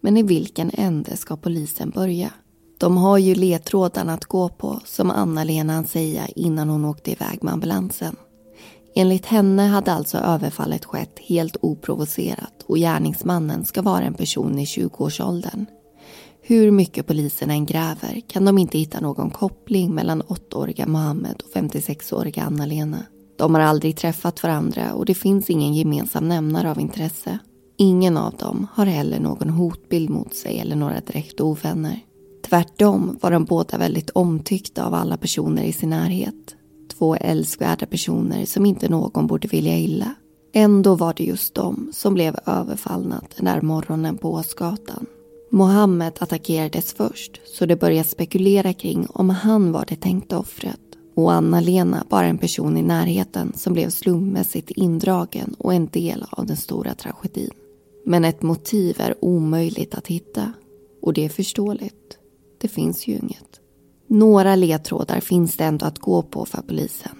Men 0.00 0.16
i 0.16 0.22
vilken 0.22 0.70
ände 0.74 1.16
ska 1.16 1.36
polisen 1.36 1.90
börja? 1.90 2.32
De 2.78 2.96
har 2.96 3.18
ju 3.18 3.34
ledtrådarna 3.34 4.14
att 4.14 4.24
gå 4.24 4.48
på, 4.48 4.80
som 4.84 5.10
Anna-Lena 5.10 5.72
hann 5.72 5.86
säga 5.86 6.26
innan 6.26 6.68
hon 6.68 6.84
åkte 6.84 7.10
iväg 7.10 7.42
med 7.42 7.52
ambulansen. 7.52 8.16
Enligt 8.98 9.26
henne 9.26 9.62
hade 9.62 9.92
alltså 9.92 10.18
överfallet 10.18 10.84
skett 10.84 11.18
helt 11.18 11.56
oprovocerat 11.60 12.64
och 12.66 12.76
gärningsmannen 12.76 13.64
ska 13.64 13.82
vara 13.82 14.04
en 14.04 14.14
person 14.14 14.58
i 14.58 14.64
20-årsåldern. 14.64 15.66
Hur 16.42 16.70
mycket 16.70 17.06
polisen 17.06 17.50
än 17.50 17.66
gräver 17.66 18.20
kan 18.28 18.44
de 18.44 18.58
inte 18.58 18.78
hitta 18.78 19.00
någon 19.00 19.30
koppling 19.30 19.94
mellan 19.94 20.22
8-åriga 20.22 20.86
Mohammed 20.86 21.42
och 21.44 21.60
56-åriga 21.60 22.42
Anna-Lena. 22.42 23.02
De 23.38 23.54
har 23.54 23.60
aldrig 23.60 23.96
träffat 23.96 24.42
varandra 24.42 24.92
och 24.94 25.04
det 25.04 25.14
finns 25.14 25.50
ingen 25.50 25.74
gemensam 25.74 26.28
nämnare 26.28 26.70
av 26.70 26.80
intresse. 26.80 27.38
Ingen 27.76 28.16
av 28.16 28.34
dem 28.36 28.66
har 28.72 28.86
heller 28.86 29.20
någon 29.20 29.50
hotbild 29.50 30.10
mot 30.10 30.34
sig 30.34 30.58
eller 30.60 30.76
några 30.76 31.00
direkt 31.00 31.40
ovänner. 31.40 32.00
Tvärtom 32.48 33.18
var 33.22 33.30
de 33.30 33.44
båda 33.44 33.78
väldigt 33.78 34.10
omtyckta 34.10 34.86
av 34.86 34.94
alla 34.94 35.16
personer 35.16 35.62
i 35.62 35.72
sin 35.72 35.90
närhet. 35.90 36.57
Två 36.98 37.16
älskvärda 37.16 37.86
personer 37.86 38.44
som 38.44 38.66
inte 38.66 38.88
någon 38.88 39.26
borde 39.26 39.48
vilja 39.48 39.78
illa. 39.78 40.14
Ändå 40.52 40.94
var 40.94 41.14
det 41.16 41.24
just 41.24 41.54
de 41.54 41.90
som 41.92 42.14
blev 42.14 42.36
överfallna 42.46 43.22
den 43.36 43.44
där 43.44 43.62
morgonen 43.62 44.18
på 44.18 44.32
Åsgatan. 44.32 45.06
Mohammed 45.50 46.12
attackerades 46.20 46.92
först 46.92 47.40
så 47.44 47.66
det 47.66 47.76
började 47.76 48.08
spekulera 48.08 48.72
kring 48.72 49.06
om 49.08 49.30
han 49.30 49.72
var 49.72 49.84
det 49.88 49.96
tänkta 49.96 50.38
offret 50.38 50.80
och 51.14 51.32
Anna-Lena 51.32 52.04
bara 52.08 52.26
en 52.26 52.38
person 52.38 52.76
i 52.76 52.82
närheten 52.82 53.52
som 53.56 53.72
blev 53.72 53.90
slumpmässigt 53.90 54.70
indragen 54.70 55.54
och 55.58 55.74
en 55.74 55.86
del 55.86 56.24
av 56.30 56.46
den 56.46 56.56
stora 56.56 56.94
tragedin. 56.94 57.50
Men 58.04 58.24
ett 58.24 58.42
motiv 58.42 58.96
är 58.98 59.24
omöjligt 59.24 59.94
att 59.94 60.06
hitta 60.06 60.52
och 61.02 61.12
det 61.12 61.24
är 61.24 61.28
förståeligt. 61.28 62.18
Det 62.60 62.68
finns 62.68 63.06
ju 63.06 63.12
inget. 63.12 63.60
Några 64.10 64.56
ledtrådar 64.56 65.20
finns 65.20 65.56
det 65.56 65.64
ändå 65.64 65.86
att 65.86 65.98
gå 65.98 66.22
på 66.22 66.44
för 66.44 66.62
polisen. 66.62 67.12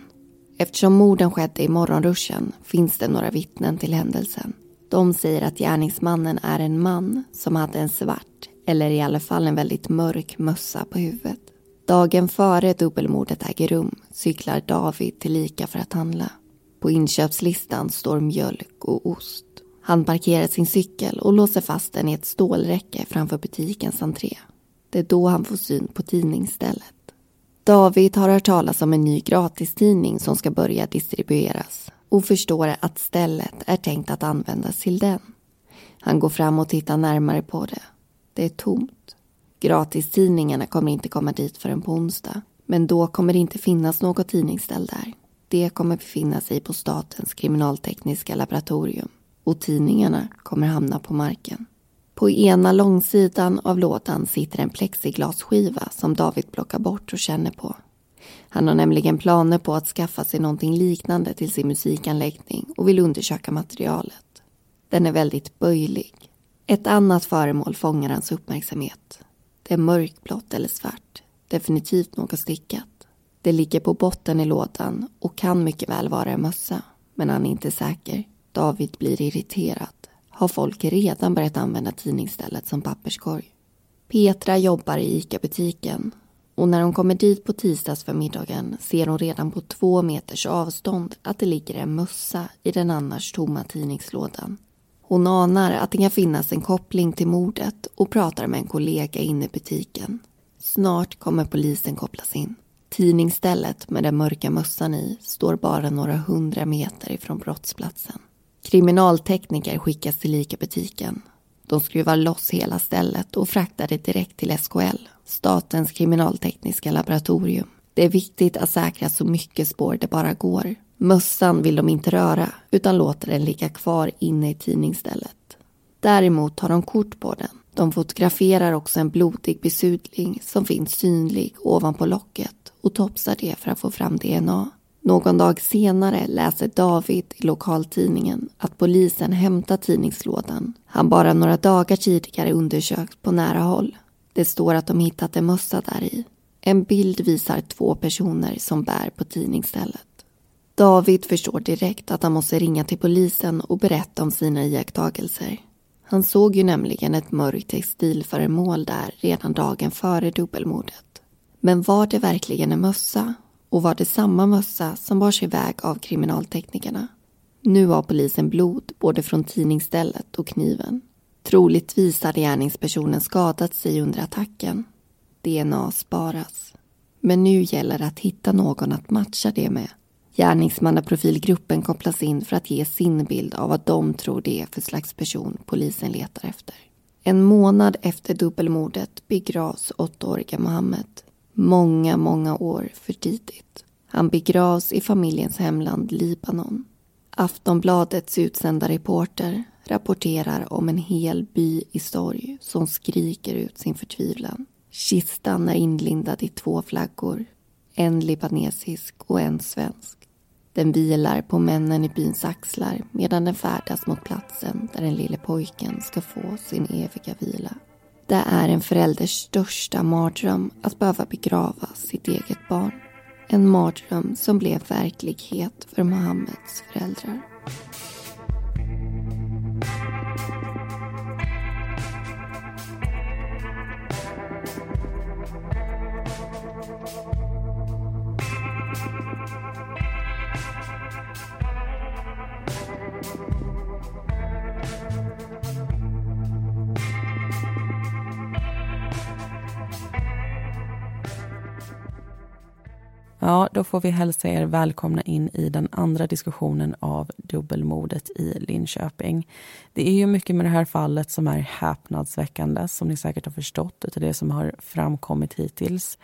Eftersom 0.59 0.93
morden 0.93 1.31
skedde 1.31 1.63
i 1.63 1.69
morgonruschen 1.69 2.53
finns 2.63 2.99
det 2.99 3.09
några 3.09 3.31
vittnen 3.31 3.79
till 3.79 3.95
händelsen. 3.95 4.53
De 4.91 5.15
säger 5.15 5.43
att 5.43 5.59
gärningsmannen 5.59 6.39
är 6.43 6.59
en 6.59 6.81
man 6.81 7.25
som 7.33 7.57
hade 7.57 7.79
en 7.79 7.89
svart, 7.89 8.49
eller 8.67 8.91
i 8.91 9.01
alla 9.01 9.21
fall 9.21 9.47
en 9.47 9.55
väldigt 9.55 9.89
mörk 9.89 10.39
mössa 10.39 10.85
på 10.91 10.99
huvudet. 10.99 11.41
Dagen 11.89 12.29
före 12.29 12.73
dubbelmordet 12.73 13.51
äger 13.51 13.69
rum 13.69 13.95
cyklar 14.13 14.63
David 14.67 15.21
till 15.21 15.33
Lika 15.33 15.67
för 15.67 15.79
att 15.79 15.93
handla. 15.93 16.31
På 16.81 16.91
inköpslistan 16.91 17.91
står 17.91 18.21
mjölk 18.21 18.85
och 18.85 19.07
ost. 19.07 19.45
Han 19.83 20.05
parkerar 20.05 20.47
sin 20.47 20.67
cykel 20.67 21.19
och 21.19 21.33
låser 21.33 21.61
fast 21.61 21.93
den 21.93 22.09
i 22.09 22.13
ett 22.13 22.27
stålräcke 22.27 23.05
framför 23.09 23.39
butikens 23.39 24.03
entré. 24.03 24.37
Det 24.91 24.99
är 24.99 25.03
då 25.03 25.29
han 25.29 25.45
får 25.45 25.57
syn 25.57 25.89
på 25.93 26.03
tidningsstället. 26.03 26.95
David 27.65 28.17
har 28.17 28.29
hört 28.29 28.45
talas 28.47 28.83
om 28.83 28.93
en 28.93 29.05
ny 29.05 29.21
gratistidning 29.21 30.21
som 30.21 30.37
ska 30.37 30.51
börja 30.51 30.87
distribueras 30.87 31.91
och 32.09 32.25
förstår 32.25 32.75
att 32.81 32.99
stället 32.99 33.55
är 33.67 33.77
tänkt 33.77 34.11
att 34.11 34.23
användas 34.23 34.77
till 34.77 34.99
den. 34.99 35.21
Han 36.01 36.21
går 36.21 36.29
fram 36.29 36.59
och 36.59 36.69
tittar 36.69 36.97
närmare 36.97 37.43
på 37.43 37.65
det. 37.65 37.83
Det 38.33 38.45
är 38.45 38.49
tomt. 38.49 39.17
Gratistidningarna 39.61 40.67
kommer 40.67 40.93
inte 40.93 41.09
komma 41.09 41.33
dit 41.33 41.57
förrän 41.57 41.83
på 41.83 41.93
onsdag. 41.93 42.43
Men 42.67 42.87
då 42.87 43.07
kommer 43.07 43.33
det 43.33 43.39
inte 43.39 43.59
finnas 43.59 44.03
något 44.03 44.29
tidningsställ 44.29 44.87
där. 44.87 45.13
Det 45.49 45.71
kommer 45.71 45.97
befinna 45.97 46.41
sig 46.41 46.61
på 46.61 46.73
statens 46.73 47.35
kriminaltekniska 47.35 48.35
laboratorium 48.35 49.09
och 49.45 49.61
tidningarna 49.61 50.29
kommer 50.43 50.67
hamna 50.67 50.99
på 50.99 51.15
marken. 51.15 51.67
På 52.19 52.31
ena 52.31 52.73
långsidan 52.73 53.61
av 53.65 53.79
lådan 53.79 54.27
sitter 54.27 54.61
en 54.61 54.71
plexiglasskiva 54.71 55.89
som 55.91 56.15
David 56.15 56.53
plockar 56.53 56.79
bort 56.79 57.13
och 57.13 57.19
känner 57.19 57.51
på. 57.51 57.77
Han 58.49 58.69
har 58.69 58.75
nämligen 58.75 59.19
planer 59.19 59.59
på 59.59 59.75
att 59.75 59.87
skaffa 59.87 60.25
sig 60.25 60.41
någonting 60.41 60.75
liknande 60.75 61.35
till 61.35 61.53
sin 61.53 61.69
musikanläggning 61.69 62.67
och 62.77 62.89
vill 62.89 62.99
undersöka 62.99 63.53
materialet. 63.53 64.43
Den 64.89 65.07
är 65.07 65.13
väldigt 65.13 65.59
böjlig. 65.59 66.15
Ett 66.67 66.87
annat 66.87 67.25
föremål 67.25 67.75
fångar 67.75 68.11
hans 68.11 68.33
uppmärksamhet. 68.33 69.19
Det 69.63 69.75
är 69.75 69.79
mörkblått 69.79 70.55
eller 70.55 70.69
svart. 70.69 71.23
Definitivt 71.49 72.17
något 72.17 72.39
stickat. 72.39 73.07
Det 73.43 73.53
ligger 73.53 73.81
på 73.81 73.95
botten 73.95 74.41
i 74.41 74.45
lådan 74.45 75.09
och 75.19 75.37
kan 75.37 75.65
mycket 75.65 75.89
väl 75.89 76.09
vara 76.09 76.31
en 76.31 76.41
mössa. 76.41 76.83
Men 77.15 77.31
han 77.31 77.47
är 77.47 77.51
inte 77.51 77.71
säker. 77.71 78.25
David 78.53 78.97
blir 78.99 79.23
irriterad. 79.23 80.08
Har 80.39 80.49
folk 80.49 80.85
redan 80.85 81.35
börjat 81.35 81.57
använda 81.57 81.93
tidningsstället 81.93 82.67
som 82.67 82.83
papperskorg? 82.83 83.45
Petra 84.09 84.59
jobbar 84.59 84.99
i 84.99 85.17
ICA-butiken 85.17 86.11
och 86.55 86.69
när 86.69 86.83
hon 86.83 86.93
kommer 86.93 87.15
dit 87.15 87.45
på 87.45 87.53
tisdagsförmiddagen 87.53 88.77
ser 88.81 89.07
hon 89.07 89.19
redan 89.19 89.51
på 89.51 89.61
två 89.61 90.03
meters 90.03 90.47
avstånd 90.47 91.15
att 91.23 91.39
det 91.39 91.47
ligger 91.47 91.75
en 91.75 91.95
mössa 91.95 92.49
i 92.63 92.71
den 92.71 92.91
annars 92.91 93.33
tomma 93.33 93.65
tidningslådan. 93.65 94.57
Hon 95.03 95.27
anar 95.27 95.73
att 95.73 95.91
det 95.91 95.99
kan 95.99 96.11
finnas 96.11 96.53
en 96.53 96.61
koppling 96.61 97.13
till 97.13 97.27
mordet 97.27 97.87
och 97.95 98.11
pratar 98.11 98.47
med 98.47 98.61
en 98.61 98.67
kollega 98.67 99.21
inne 99.21 99.45
i 99.45 99.49
butiken. 99.49 100.19
Snart 100.59 101.19
kommer 101.19 101.45
polisen 101.45 101.97
kopplas 101.97 102.37
in. 102.37 102.55
Tidningsstället 102.89 103.91
med 103.91 104.03
den 104.03 104.17
mörka 104.17 104.51
mössan 104.51 104.95
i 104.95 105.19
står 105.21 105.57
bara 105.57 105.91
några 105.91 106.17
hundra 106.17 106.67
meter 106.67 107.13
ifrån 107.13 107.39
brottsplatsen. 107.39 108.19
Kriminaltekniker 108.63 109.79
skickas 109.79 110.19
till 110.19 110.35
ICA-butiken. 110.35 111.23
De 111.67 111.81
skruvar 111.81 112.17
loss 112.17 112.51
hela 112.51 112.79
stället 112.79 113.37
och 113.37 113.49
fraktar 113.49 113.89
det 113.89 114.05
direkt 114.05 114.37
till 114.37 114.59
SKL, 114.59 115.09
Statens 115.25 115.93
kriminaltekniska 115.93 116.93
laboratorium. 116.93 117.69
Det 117.95 118.05
är 118.05 118.09
viktigt 118.09 118.57
att 118.57 118.71
säkra 118.71 119.09
så 119.09 119.25
mycket 119.25 119.69
spår 119.69 119.99
det 120.01 120.11
bara 120.11 120.35
går. 120.35 120.75
Mössan 120.97 121.63
vill 121.63 121.77
de 121.77 121.89
inte 121.89 122.11
röra 122.11 122.53
utan 122.71 122.97
låter 122.97 123.27
den 123.27 123.45
ligga 123.45 123.69
kvar 123.69 124.11
inne 124.19 124.51
i 124.51 124.55
tidningsstället. 124.55 125.57
Däremot 126.01 126.57
tar 126.57 126.69
de 126.69 126.83
kort 126.83 127.21
på 127.21 127.35
den. 127.35 127.49
De 127.75 127.93
fotograferar 127.93 128.73
också 128.73 129.01
en 129.01 129.11
blodig 129.11 129.61
besudling 129.61 130.41
som 130.43 130.65
finns 130.65 130.97
synlig 130.97 131.55
ovanpå 131.59 132.07
locket 132.07 132.73
och 132.81 132.95
topsar 132.95 133.37
det 133.39 133.55
för 133.59 133.71
att 133.71 133.79
få 133.79 133.91
fram 133.91 134.17
DNA. 134.17 134.71
Någon 135.01 135.39
dag 135.39 135.61
senare 135.61 136.27
läser 136.27 136.71
David 136.75 137.35
i 137.37 137.47
lokaltidningen 137.47 138.49
att 138.59 138.79
polisen 138.79 139.33
hämtat 139.33 139.83
tidningslådan 139.83 140.75
han 140.87 141.09
bara 141.09 141.33
några 141.33 141.57
dagar 141.57 141.97
tidigare 141.97 142.53
undersökt 142.53 143.23
på 143.23 143.33
nära 143.33 143.61
håll. 143.61 143.97
Det 144.33 144.45
står 144.45 144.75
att 144.75 144.87
de 144.87 145.01
hittat 145.01 145.37
en 145.37 145.47
mössa 145.47 145.83
där 145.85 146.03
i. 146.05 146.25
En 146.61 146.83
bild 146.83 147.21
visar 147.21 147.61
två 147.61 147.95
personer 147.95 148.57
som 148.59 148.83
bär 148.83 149.11
på 149.17 149.25
tidningsstället. 149.25 150.07
David 150.75 151.25
förstår 151.25 151.61
direkt 151.61 152.11
att 152.11 152.23
han 152.23 152.33
måste 152.33 152.59
ringa 152.59 152.85
till 152.85 152.99
polisen 152.99 153.61
och 153.61 153.79
berätta 153.79 154.23
om 154.23 154.31
sina 154.31 154.65
iakttagelser. 154.65 155.61
Han 156.03 156.23
såg 156.23 156.57
ju 156.57 156.65
nämligen 156.65 157.15
ett 157.15 157.33
mörkt 157.33 157.69
textilföremål 157.69 158.85
där 158.85 159.15
redan 159.17 159.53
dagen 159.53 159.91
före 159.91 160.31
dubbelmordet. 160.31 161.23
Men 161.61 161.83
var 161.83 162.07
det 162.07 162.19
verkligen 162.19 162.73
en 162.73 162.81
mössa? 162.81 163.35
Och 163.69 163.83
var 163.83 163.95
det 163.95 164.05
samma 164.05 164.47
mössa 164.47 164.97
som 164.97 165.19
bars 165.19 165.43
iväg 165.43 165.75
av 165.83 165.95
kriminalteknikerna? 165.95 167.09
Nu 167.61 167.87
har 167.87 168.03
polisen 168.03 168.49
blod 168.49 168.93
både 168.99 169.23
från 169.23 169.45
tidningsstället 169.45 170.37
och 170.37 170.47
kniven. 170.47 171.01
Troligtvis 171.43 172.23
hade 172.23 172.41
gärningspersonen 172.41 173.21
skadat 173.21 173.75
sig 173.75 174.01
under 174.01 174.21
attacken. 174.23 174.85
DNA 175.43 175.91
sparas. 175.91 176.75
Men 177.21 177.45
nu 177.45 177.63
gäller 177.63 177.99
det 177.99 178.07
att 178.07 178.19
hitta 178.19 178.53
någon 178.53 178.93
att 178.93 179.11
matcha 179.11 179.51
det 179.51 179.71
med. 179.71 179.89
Gärningsmannaprofilgruppen 180.37 181.83
kopplas 181.83 182.23
in 182.23 182.45
för 182.45 182.57
att 182.57 182.71
ge 182.71 182.85
sin 182.85 183.25
bild 183.25 183.55
av 183.55 183.69
vad 183.69 183.81
de 183.85 184.15
tror 184.15 184.41
det 184.41 184.61
är 184.61 184.67
för 184.73 184.81
slags 184.81 185.13
person 185.13 185.59
polisen 185.67 186.13
letar 186.13 186.49
efter. 186.49 186.75
En 187.23 187.43
månad 187.43 187.97
efter 188.03 188.35
dubbelmordet 188.35 189.29
begravs 189.29 189.93
åttaåriga 189.97 190.59
Mohammed. 190.59 191.07
Många, 191.61 192.17
många 192.17 192.57
år 192.57 192.89
för 192.95 193.13
tidigt. 193.13 193.85
Han 194.07 194.29
begravs 194.29 194.93
i 194.93 195.01
familjens 195.01 195.57
hemland 195.57 196.13
Libanon. 196.13 196.85
Aftonbladets 197.31 198.39
utsända 198.39 198.89
reporter 198.89 199.65
rapporterar 199.85 200.73
om 200.73 200.89
en 200.89 200.99
hel 200.99 201.47
by 201.55 201.83
i 201.93 201.99
sorg 201.99 202.59
som 202.61 202.87
skriker 202.87 203.55
ut 203.55 203.79
sin 203.79 203.95
förtvivlan. 203.95 204.67
Kistan 204.91 205.69
är 205.69 205.75
inlindad 205.75 206.43
i 206.43 206.49
två 206.49 206.83
flaggor, 206.83 207.45
en 207.95 208.21
libanesisk 208.21 209.15
och 209.27 209.41
en 209.41 209.61
svensk. 209.61 210.19
Den 210.73 210.93
vilar 210.93 211.43
på 211.43 211.59
männen 211.59 212.05
i 212.05 212.09
byns 212.09 212.45
axlar 212.45 213.05
medan 213.13 213.45
den 213.45 213.55
färdas 213.55 214.07
mot 214.07 214.25
platsen 214.25 214.89
där 214.95 215.03
den 215.03 215.15
lille 215.15 215.37
pojken 215.37 216.01
ska 216.03 216.21
få 216.21 216.57
sin 216.69 216.85
eviga 216.85 217.35
vila. 217.39 217.75
Det 218.29 218.43
är 218.47 218.69
en 218.69 218.81
förälders 218.81 219.31
största 219.31 220.03
mardröm 220.03 220.71
att 220.83 220.99
behöva 220.99 221.25
begrava 221.25 221.89
sitt 221.95 222.29
eget 222.29 222.69
barn. 222.69 222.93
En 223.49 223.69
mardröm 223.69 224.37
som 224.37 224.59
blev 224.59 224.89
verklighet 224.89 225.87
för 225.95 226.03
Mohammeds 226.03 226.83
föräldrar. 226.93 227.48
Ja, 253.49 253.69
då 253.73 253.85
får 253.85 254.01
vi 254.01 254.11
hälsa 254.11 254.49
er 254.49 254.65
välkomna 254.65 255.23
in 255.23 255.49
i 255.49 255.69
den 255.69 255.89
andra 255.93 256.27
diskussionen 256.27 256.95
av 257.01 257.31
dubbelmordet 257.37 258.31
i 258.31 258.59
Linköping. 258.59 259.49
Det 259.93 260.09
är 260.09 260.13
ju 260.13 260.27
mycket 260.27 260.57
med 260.57 260.67
det 260.67 260.71
här 260.71 260.85
fallet 260.85 261.31
som 261.31 261.47
är 261.47 261.59
häpnadsväckande, 261.59 262.89
som 262.89 263.09
ni 263.09 263.17
säkert 263.17 263.45
har 263.45 263.53
förstått 263.53 264.05
utav 264.05 264.21
det 264.21 264.35
som 264.35 264.51
har 264.51 264.75
framkommit 264.79 265.55
hittills. 265.55 266.19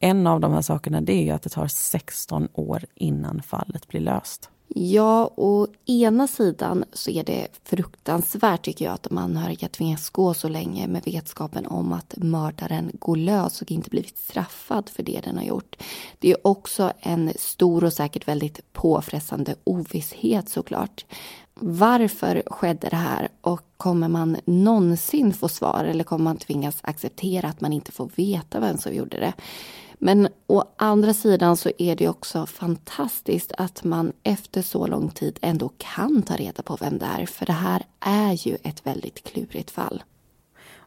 En 0.00 0.26
av 0.26 0.40
de 0.40 0.52
här 0.52 0.62
sakerna 0.62 1.00
det 1.00 1.28
är 1.28 1.34
att 1.34 1.42
det 1.42 1.50
tar 1.50 1.66
16 1.66 2.48
år 2.52 2.84
innan 2.94 3.42
fallet 3.42 3.88
blir 3.88 4.00
löst. 4.00 4.50
Ja, 4.68 5.30
å 5.36 5.66
ena 5.86 6.26
sidan 6.26 6.84
så 6.92 7.10
är 7.10 7.24
det 7.24 7.48
fruktansvärt 7.64 8.64
tycker 8.64 8.84
jag 8.84 8.94
att 8.94 9.02
de 9.02 9.18
anhöriga 9.18 9.68
tvingas 9.68 10.10
gå 10.10 10.34
så 10.34 10.48
länge 10.48 10.86
med 10.86 11.02
vetskapen 11.04 11.66
om 11.66 11.92
att 11.92 12.14
mördaren 12.16 12.90
går 12.94 13.16
lös 13.16 13.62
och 13.62 13.70
inte 13.70 13.90
blivit 13.90 14.18
straffad 14.18 14.88
för 14.88 15.02
det 15.02 15.20
den 15.24 15.36
har 15.36 15.44
gjort. 15.44 15.76
Det 16.18 16.30
är 16.30 16.46
också 16.46 16.92
en 17.00 17.32
stor 17.36 17.84
och 17.84 17.92
säkert 17.92 18.28
väldigt 18.28 18.72
påfrestande 18.72 19.54
ovisshet 19.64 20.48
såklart. 20.48 21.04
Varför 21.60 22.42
skedde 22.46 22.88
det 22.88 22.96
här 22.96 23.28
och 23.40 23.62
kommer 23.76 24.08
man 24.08 24.36
någonsin 24.44 25.32
få 25.32 25.48
svar 25.48 25.84
eller 25.84 26.04
kommer 26.04 26.24
man 26.24 26.36
tvingas 26.36 26.78
acceptera 26.82 27.48
att 27.48 27.60
man 27.60 27.72
inte 27.72 27.92
får 27.92 28.10
veta 28.14 28.60
vem 28.60 28.78
som 28.78 28.94
gjorde 28.94 29.20
det? 29.20 29.32
Men 29.98 30.28
å 30.46 30.64
andra 30.76 31.14
sidan 31.14 31.56
så 31.56 31.70
är 31.78 31.96
det 31.96 32.08
också 32.08 32.46
fantastiskt 32.46 33.52
att 33.58 33.84
man 33.84 34.12
efter 34.22 34.62
så 34.62 34.86
lång 34.86 35.10
tid 35.10 35.38
ändå 35.42 35.70
kan 35.78 36.22
ta 36.22 36.36
reda 36.36 36.62
på 36.62 36.76
vem 36.80 36.98
det 36.98 37.06
är. 37.06 37.26
För 37.26 37.46
det 37.46 37.52
här 37.52 37.82
är 38.00 38.48
ju 38.48 38.56
ett 38.62 38.86
väldigt 38.86 39.24
klurigt 39.24 39.70
fall. 39.70 40.02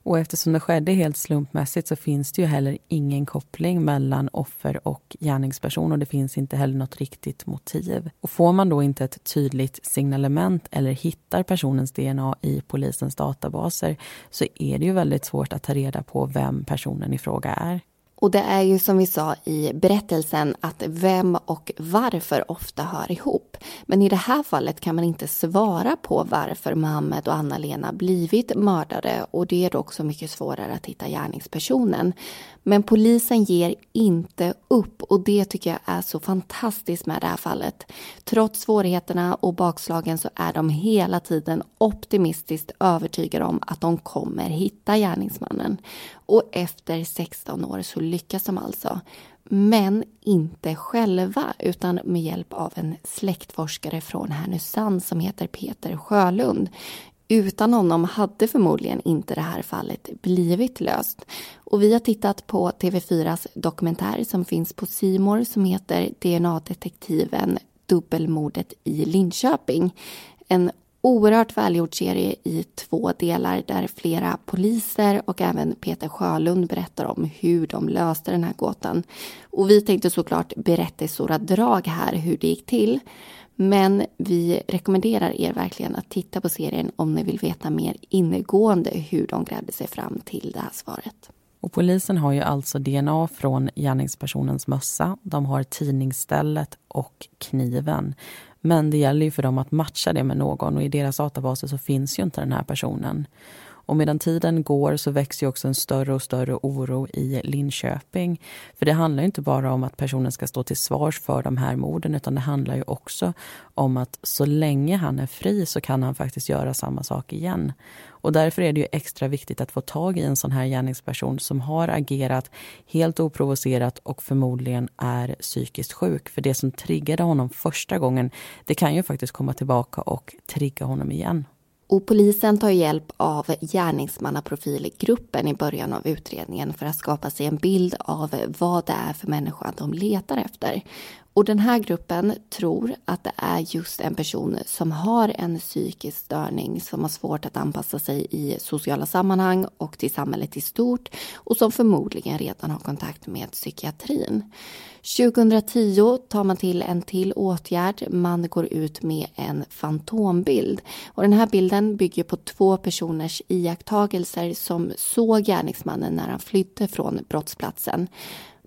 Och 0.04 0.20
eftersom 0.20 0.54
det 0.54 0.60
skedde 0.60 0.92
helt 0.92 1.18
slumpmässigt 1.18 1.88
så 1.88 1.96
finns 1.96 2.32
det 2.32 2.42
ju 2.42 2.48
heller 2.48 2.78
ingen 2.88 3.26
koppling 3.26 3.86
mellan 3.86 4.30
offer 4.34 4.88
och 4.88 5.18
gärningsperson 5.20 5.92
och 5.92 6.00
det 6.00 6.06
finns 6.06 6.38
inte 6.38 6.58
heller 6.58 6.78
något 6.78 6.98
riktigt 6.98 7.46
motiv. 7.46 8.10
Och 8.20 8.30
får 8.30 8.52
man 8.54 8.70
då 8.70 8.84
inte 8.84 9.06
ett 9.06 9.24
tydligt 9.24 9.86
signalement 9.86 10.68
eller 10.72 10.92
hittar 10.92 11.44
personens 11.44 11.92
DNA 11.92 12.36
i 12.42 12.62
polisens 12.62 13.16
databaser 13.16 13.98
så 14.30 14.46
är 14.56 14.80
det 14.80 14.86
ju 14.86 14.94
väldigt 14.94 15.26
svårt 15.26 15.54
att 15.54 15.64
ta 15.64 15.74
reda 15.74 16.04
på 16.04 16.26
vem 16.26 16.64
personen 16.64 17.14
i 17.14 17.18
fråga 17.18 17.54
är. 17.54 17.82
Och 18.22 18.32
det 18.32 18.40
är 18.40 18.62
ju 18.62 18.80
som 18.80 18.98
vi 18.98 19.06
sa 19.06 19.36
i 19.46 19.72
berättelsen 19.74 20.56
att 20.60 20.84
vem 20.88 21.36
och 21.46 21.72
varför 21.78 22.52
ofta 22.52 22.84
hör 22.84 23.12
ihop. 23.12 23.58
Men 23.86 24.02
i 24.02 24.10
det 24.10 24.16
här 24.16 24.44
fallet 24.44 24.80
kan 24.80 24.96
man 24.96 25.04
inte 25.04 25.28
svara 25.28 25.96
på 26.02 26.26
varför 26.30 26.76
Mohammed 26.76 27.28
och 27.28 27.34
Anna-Lena 27.34 27.94
blivit 27.94 28.56
mördade 28.56 29.26
och 29.32 29.48
det 29.48 29.66
är 29.66 29.70
då 29.70 29.78
också 29.78 30.04
mycket 30.04 30.32
svårare 30.32 30.74
att 30.74 30.86
hitta 30.86 31.08
gärningspersonen. 31.08 32.14
Men 32.70 32.84
polisen 32.84 33.44
ger 33.44 33.76
inte 33.94 34.54
upp 34.68 35.04
och 35.04 35.20
det 35.20 35.46
tycker 35.46 35.70
jag 35.70 35.80
är 35.86 36.02
så 36.02 36.20
fantastiskt 36.20 37.06
med 37.06 37.22
det 37.22 37.28
här 37.28 37.38
fallet. 37.38 37.92
Trots 38.24 38.62
svårigheterna 38.62 39.36
och 39.36 39.54
bakslagen 39.54 40.18
så 40.18 40.30
är 40.36 40.54
de 40.54 40.70
hela 40.70 41.20
tiden 41.20 41.64
optimistiskt 41.78 42.72
övertygade 42.80 43.46
om 43.46 43.60
att 43.62 43.82
de 43.82 43.98
kommer 43.98 44.50
hitta 44.50 44.98
gärningsmannen. 44.98 45.78
Och 46.14 46.44
efter 46.52 47.04
16 47.04 47.66
år 47.66 47.82
så 47.82 48.00
lyckas 48.00 48.44
de 48.44 48.58
alltså. 48.58 49.00
Men 49.44 50.04
inte 50.22 50.76
själva, 50.76 51.54
utan 51.60 52.00
med 52.04 52.22
hjälp 52.22 52.54
av 52.54 52.74
en 52.76 52.96
släktforskare 53.04 54.02
från 54.02 54.32
Härnösand 54.32 55.04
som 55.04 55.20
heter 55.20 55.48
Peter 55.48 55.98
Sjölund. 55.98 56.70
Utan 57.32 57.74
honom 57.74 58.04
hade 58.04 58.48
förmodligen 58.48 59.02
inte 59.06 59.36
det 59.36 59.42
här 59.42 59.62
fallet 59.62 60.10
blivit 60.22 60.82
löst. 60.82 61.26
Och 61.58 61.82
vi 61.84 61.94
har 61.94 62.00
tittat 62.00 62.48
på 62.48 62.70
TV4s 62.70 63.48
dokumentär 63.54 64.24
som 64.24 64.46
finns 64.46 64.74
på 64.74 64.86
Simor 64.86 65.44
som 65.44 65.66
heter 65.66 66.10
DNA-detektiven 66.20 67.58
Dubbelmordet 67.86 68.74
i 68.84 69.06
Linköping. 69.06 69.96
En 70.48 70.72
oerhört 71.02 71.58
välgjord 71.58 71.98
serie 71.98 72.36
i 72.44 72.64
två 72.64 73.12
delar 73.20 73.64
där 73.68 73.88
flera 73.96 74.38
poliser 74.46 75.22
och 75.26 75.42
även 75.42 75.76
Peter 75.76 76.08
Sjölund 76.08 76.68
berättar 76.68 77.06
om 77.06 77.30
hur 77.40 77.68
de 77.68 77.90
löste 77.90 78.32
den 78.32 78.44
här 78.44 78.54
gåtan. 78.54 79.04
Och 79.44 79.70
vi 79.70 79.82
tänkte 79.82 80.10
såklart 80.10 80.54
berätta 80.56 81.06
i 81.06 81.08
stora 81.08 81.38
drag 81.38 81.88
här 81.88 82.16
hur 82.16 82.38
det 82.38 82.48
gick 82.48 82.66
till. 82.66 83.00
Men 83.62 84.06
vi 84.18 84.62
rekommenderar 84.68 85.42
er 85.42 85.54
verkligen 85.54 85.96
att 85.96 86.10
titta 86.10 86.42
på 86.42 86.50
serien 86.50 86.92
om 86.96 87.16
ni 87.16 87.24
vill 87.24 87.40
veta 87.40 87.70
mer 87.70 87.98
ingående 88.10 88.90
hur 88.90 89.28
de 89.28 89.44
grävde 89.44 89.72
sig 89.72 89.88
fram 89.88 90.22
till 90.26 90.52
det 90.54 90.60
här 90.60 90.70
svaret. 90.74 91.30
Och 91.60 91.72
polisen 91.72 92.18
har 92.18 92.32
ju 92.32 92.42
alltså 92.42 92.80
DNA 92.80 93.28
från 93.28 93.70
gärningspersonens 93.76 94.68
mössa. 94.68 95.18
De 95.24 95.46
har 95.46 95.64
tidningsstället 95.64 96.78
och 96.88 97.28
kniven. 97.38 98.16
Men 98.62 98.90
det 98.90 98.98
gäller 98.98 99.26
ju 99.26 99.32
för 99.32 99.44
dem 99.44 99.58
att 99.58 99.72
matcha 99.72 100.14
det 100.14 100.24
med 100.24 100.38
någon 100.38 100.78
och 100.78 100.84
i 100.84 100.90
deras 100.90 101.18
databaser 101.18 101.68
så 101.68 101.78
finns 101.78 102.20
ju 102.20 102.24
inte 102.24 102.42
den 102.42 102.52
här 102.52 102.64
personen. 102.64 103.28
Och 103.90 103.98
medan 103.98 104.20
tiden 104.20 104.64
går 104.64 104.98
så 104.98 105.12
växer 105.12 105.48
också 105.48 105.68
en 105.68 105.76
större 105.76 106.14
och 106.14 106.22
större 106.22 106.56
oro 106.56 107.08
i 107.08 107.42
Linköping. 107.44 108.42
För 108.76 108.86
det 108.86 108.94
handlar 108.94 109.24
inte 109.24 109.42
bara 109.42 109.74
om 109.74 109.84
att 109.84 109.98
personen 109.98 110.32
ska 110.32 110.48
stå 110.48 110.64
till 110.64 110.78
svars 110.78 111.20
för 111.20 111.44
de 111.44 111.58
här 111.58 111.76
morden 111.76 112.16
utan 112.16 112.36
det 112.36 112.42
handlar 112.42 112.76
ju 112.76 112.84
också 112.88 113.34
om 113.60 113.98
att 113.98 114.20
så 114.24 114.46
länge 114.46 114.98
han 114.98 115.20
är 115.20 115.28
fri 115.28 115.66
så 115.66 115.82
kan 115.82 116.04
han 116.04 116.16
faktiskt 116.16 116.50
göra 116.50 116.74
samma 116.74 117.04
sak 117.04 117.34
igen. 117.34 117.74
Och 118.08 118.32
därför 118.32 118.62
är 118.62 118.74
det 118.74 118.80
ju 118.80 118.88
extra 118.92 119.28
viktigt 119.28 119.62
att 119.62 119.72
få 119.72 119.82
tag 119.82 120.18
i 120.18 120.22
en 120.22 120.36
sån 120.36 120.52
här 120.52 120.66
gärningsperson 120.66 121.40
som 121.40 121.62
har 121.62 121.88
agerat 121.88 122.52
helt 122.88 123.20
oprovocerat 123.20 124.00
och 124.04 124.24
förmodligen 124.24 124.90
är 124.98 125.36
psykiskt 125.40 125.94
sjuk. 125.94 126.30
För 126.30 126.42
det 126.42 126.54
som 126.54 126.72
triggade 126.72 127.24
honom 127.24 127.50
första 127.50 127.98
gången, 127.98 128.32
det 128.66 128.76
kan 128.76 128.96
ju 128.96 129.04
faktiskt 129.04 129.34
komma 129.34 129.54
tillbaka 129.54 130.02
och 130.02 130.36
trigga 130.48 130.86
honom 130.86 131.12
igen. 131.12 131.46
Och 131.90 132.06
polisen 132.06 132.58
tar 132.58 132.70
hjälp 132.70 133.12
av 133.18 133.46
gärningsmannaprofilgruppen 133.62 135.48
i 135.48 135.54
början 135.54 135.94
av 135.94 136.08
utredningen 136.08 136.74
för 136.74 136.86
att 136.86 136.96
skapa 136.96 137.30
sig 137.30 137.46
en 137.46 137.56
bild 137.58 137.96
av 138.00 138.36
vad 138.60 138.86
det 138.86 138.94
är 139.10 139.14
för 139.14 139.28
människa 139.28 139.74
de 139.78 139.94
letar 139.94 140.38
efter. 140.38 140.82
Och 141.40 141.46
den 141.46 141.60
här 141.60 141.80
gruppen 141.80 142.34
tror 142.50 142.96
att 143.06 143.24
det 143.24 143.32
är 143.36 143.60
just 143.60 144.02
en 144.02 144.16
person 144.16 144.58
som 144.66 144.92
har 144.92 145.32
en 145.36 145.60
psykisk 145.60 146.18
störning 146.18 146.82
som 146.82 147.02
har 147.02 147.10
svårt 147.10 147.46
att 147.46 147.58
anpassa 147.58 148.00
sig 148.00 148.28
i 148.30 148.56
sociala 148.60 149.06
sammanhang 149.06 149.66
och 149.78 149.98
till 149.98 150.14
samhället 150.14 150.58
i 150.58 150.62
stort 150.62 151.10
och 151.36 151.58
som 151.58 151.72
förmodligen 151.72 152.38
redan 152.38 152.72
har 152.72 152.80
kontakt 152.80 153.28
med 153.28 153.52
psykiatrin. 153.52 154.52
2010 155.18 156.18
tar 156.30 156.44
man 156.44 156.58
till 156.58 156.82
en 156.82 157.02
till 157.02 157.34
åtgärd. 157.34 158.04
Man 158.10 158.48
går 158.50 158.66
ut 158.66 159.02
med 159.04 159.28
en 159.36 159.66
fantombild. 159.70 160.82
Och 161.08 161.24
den 161.24 161.34
här 161.34 161.48
bilden 161.48 161.96
bygger 161.96 162.24
på 162.24 162.38
två 162.38 162.78
personers 162.78 163.42
iakttagelser 163.48 164.54
som 164.54 164.92
såg 164.98 165.44
gärningsmannen 165.44 166.14
när 166.14 166.28
han 166.28 166.40
flydde 166.40 166.88
från 166.88 167.20
brottsplatsen. 167.30 168.08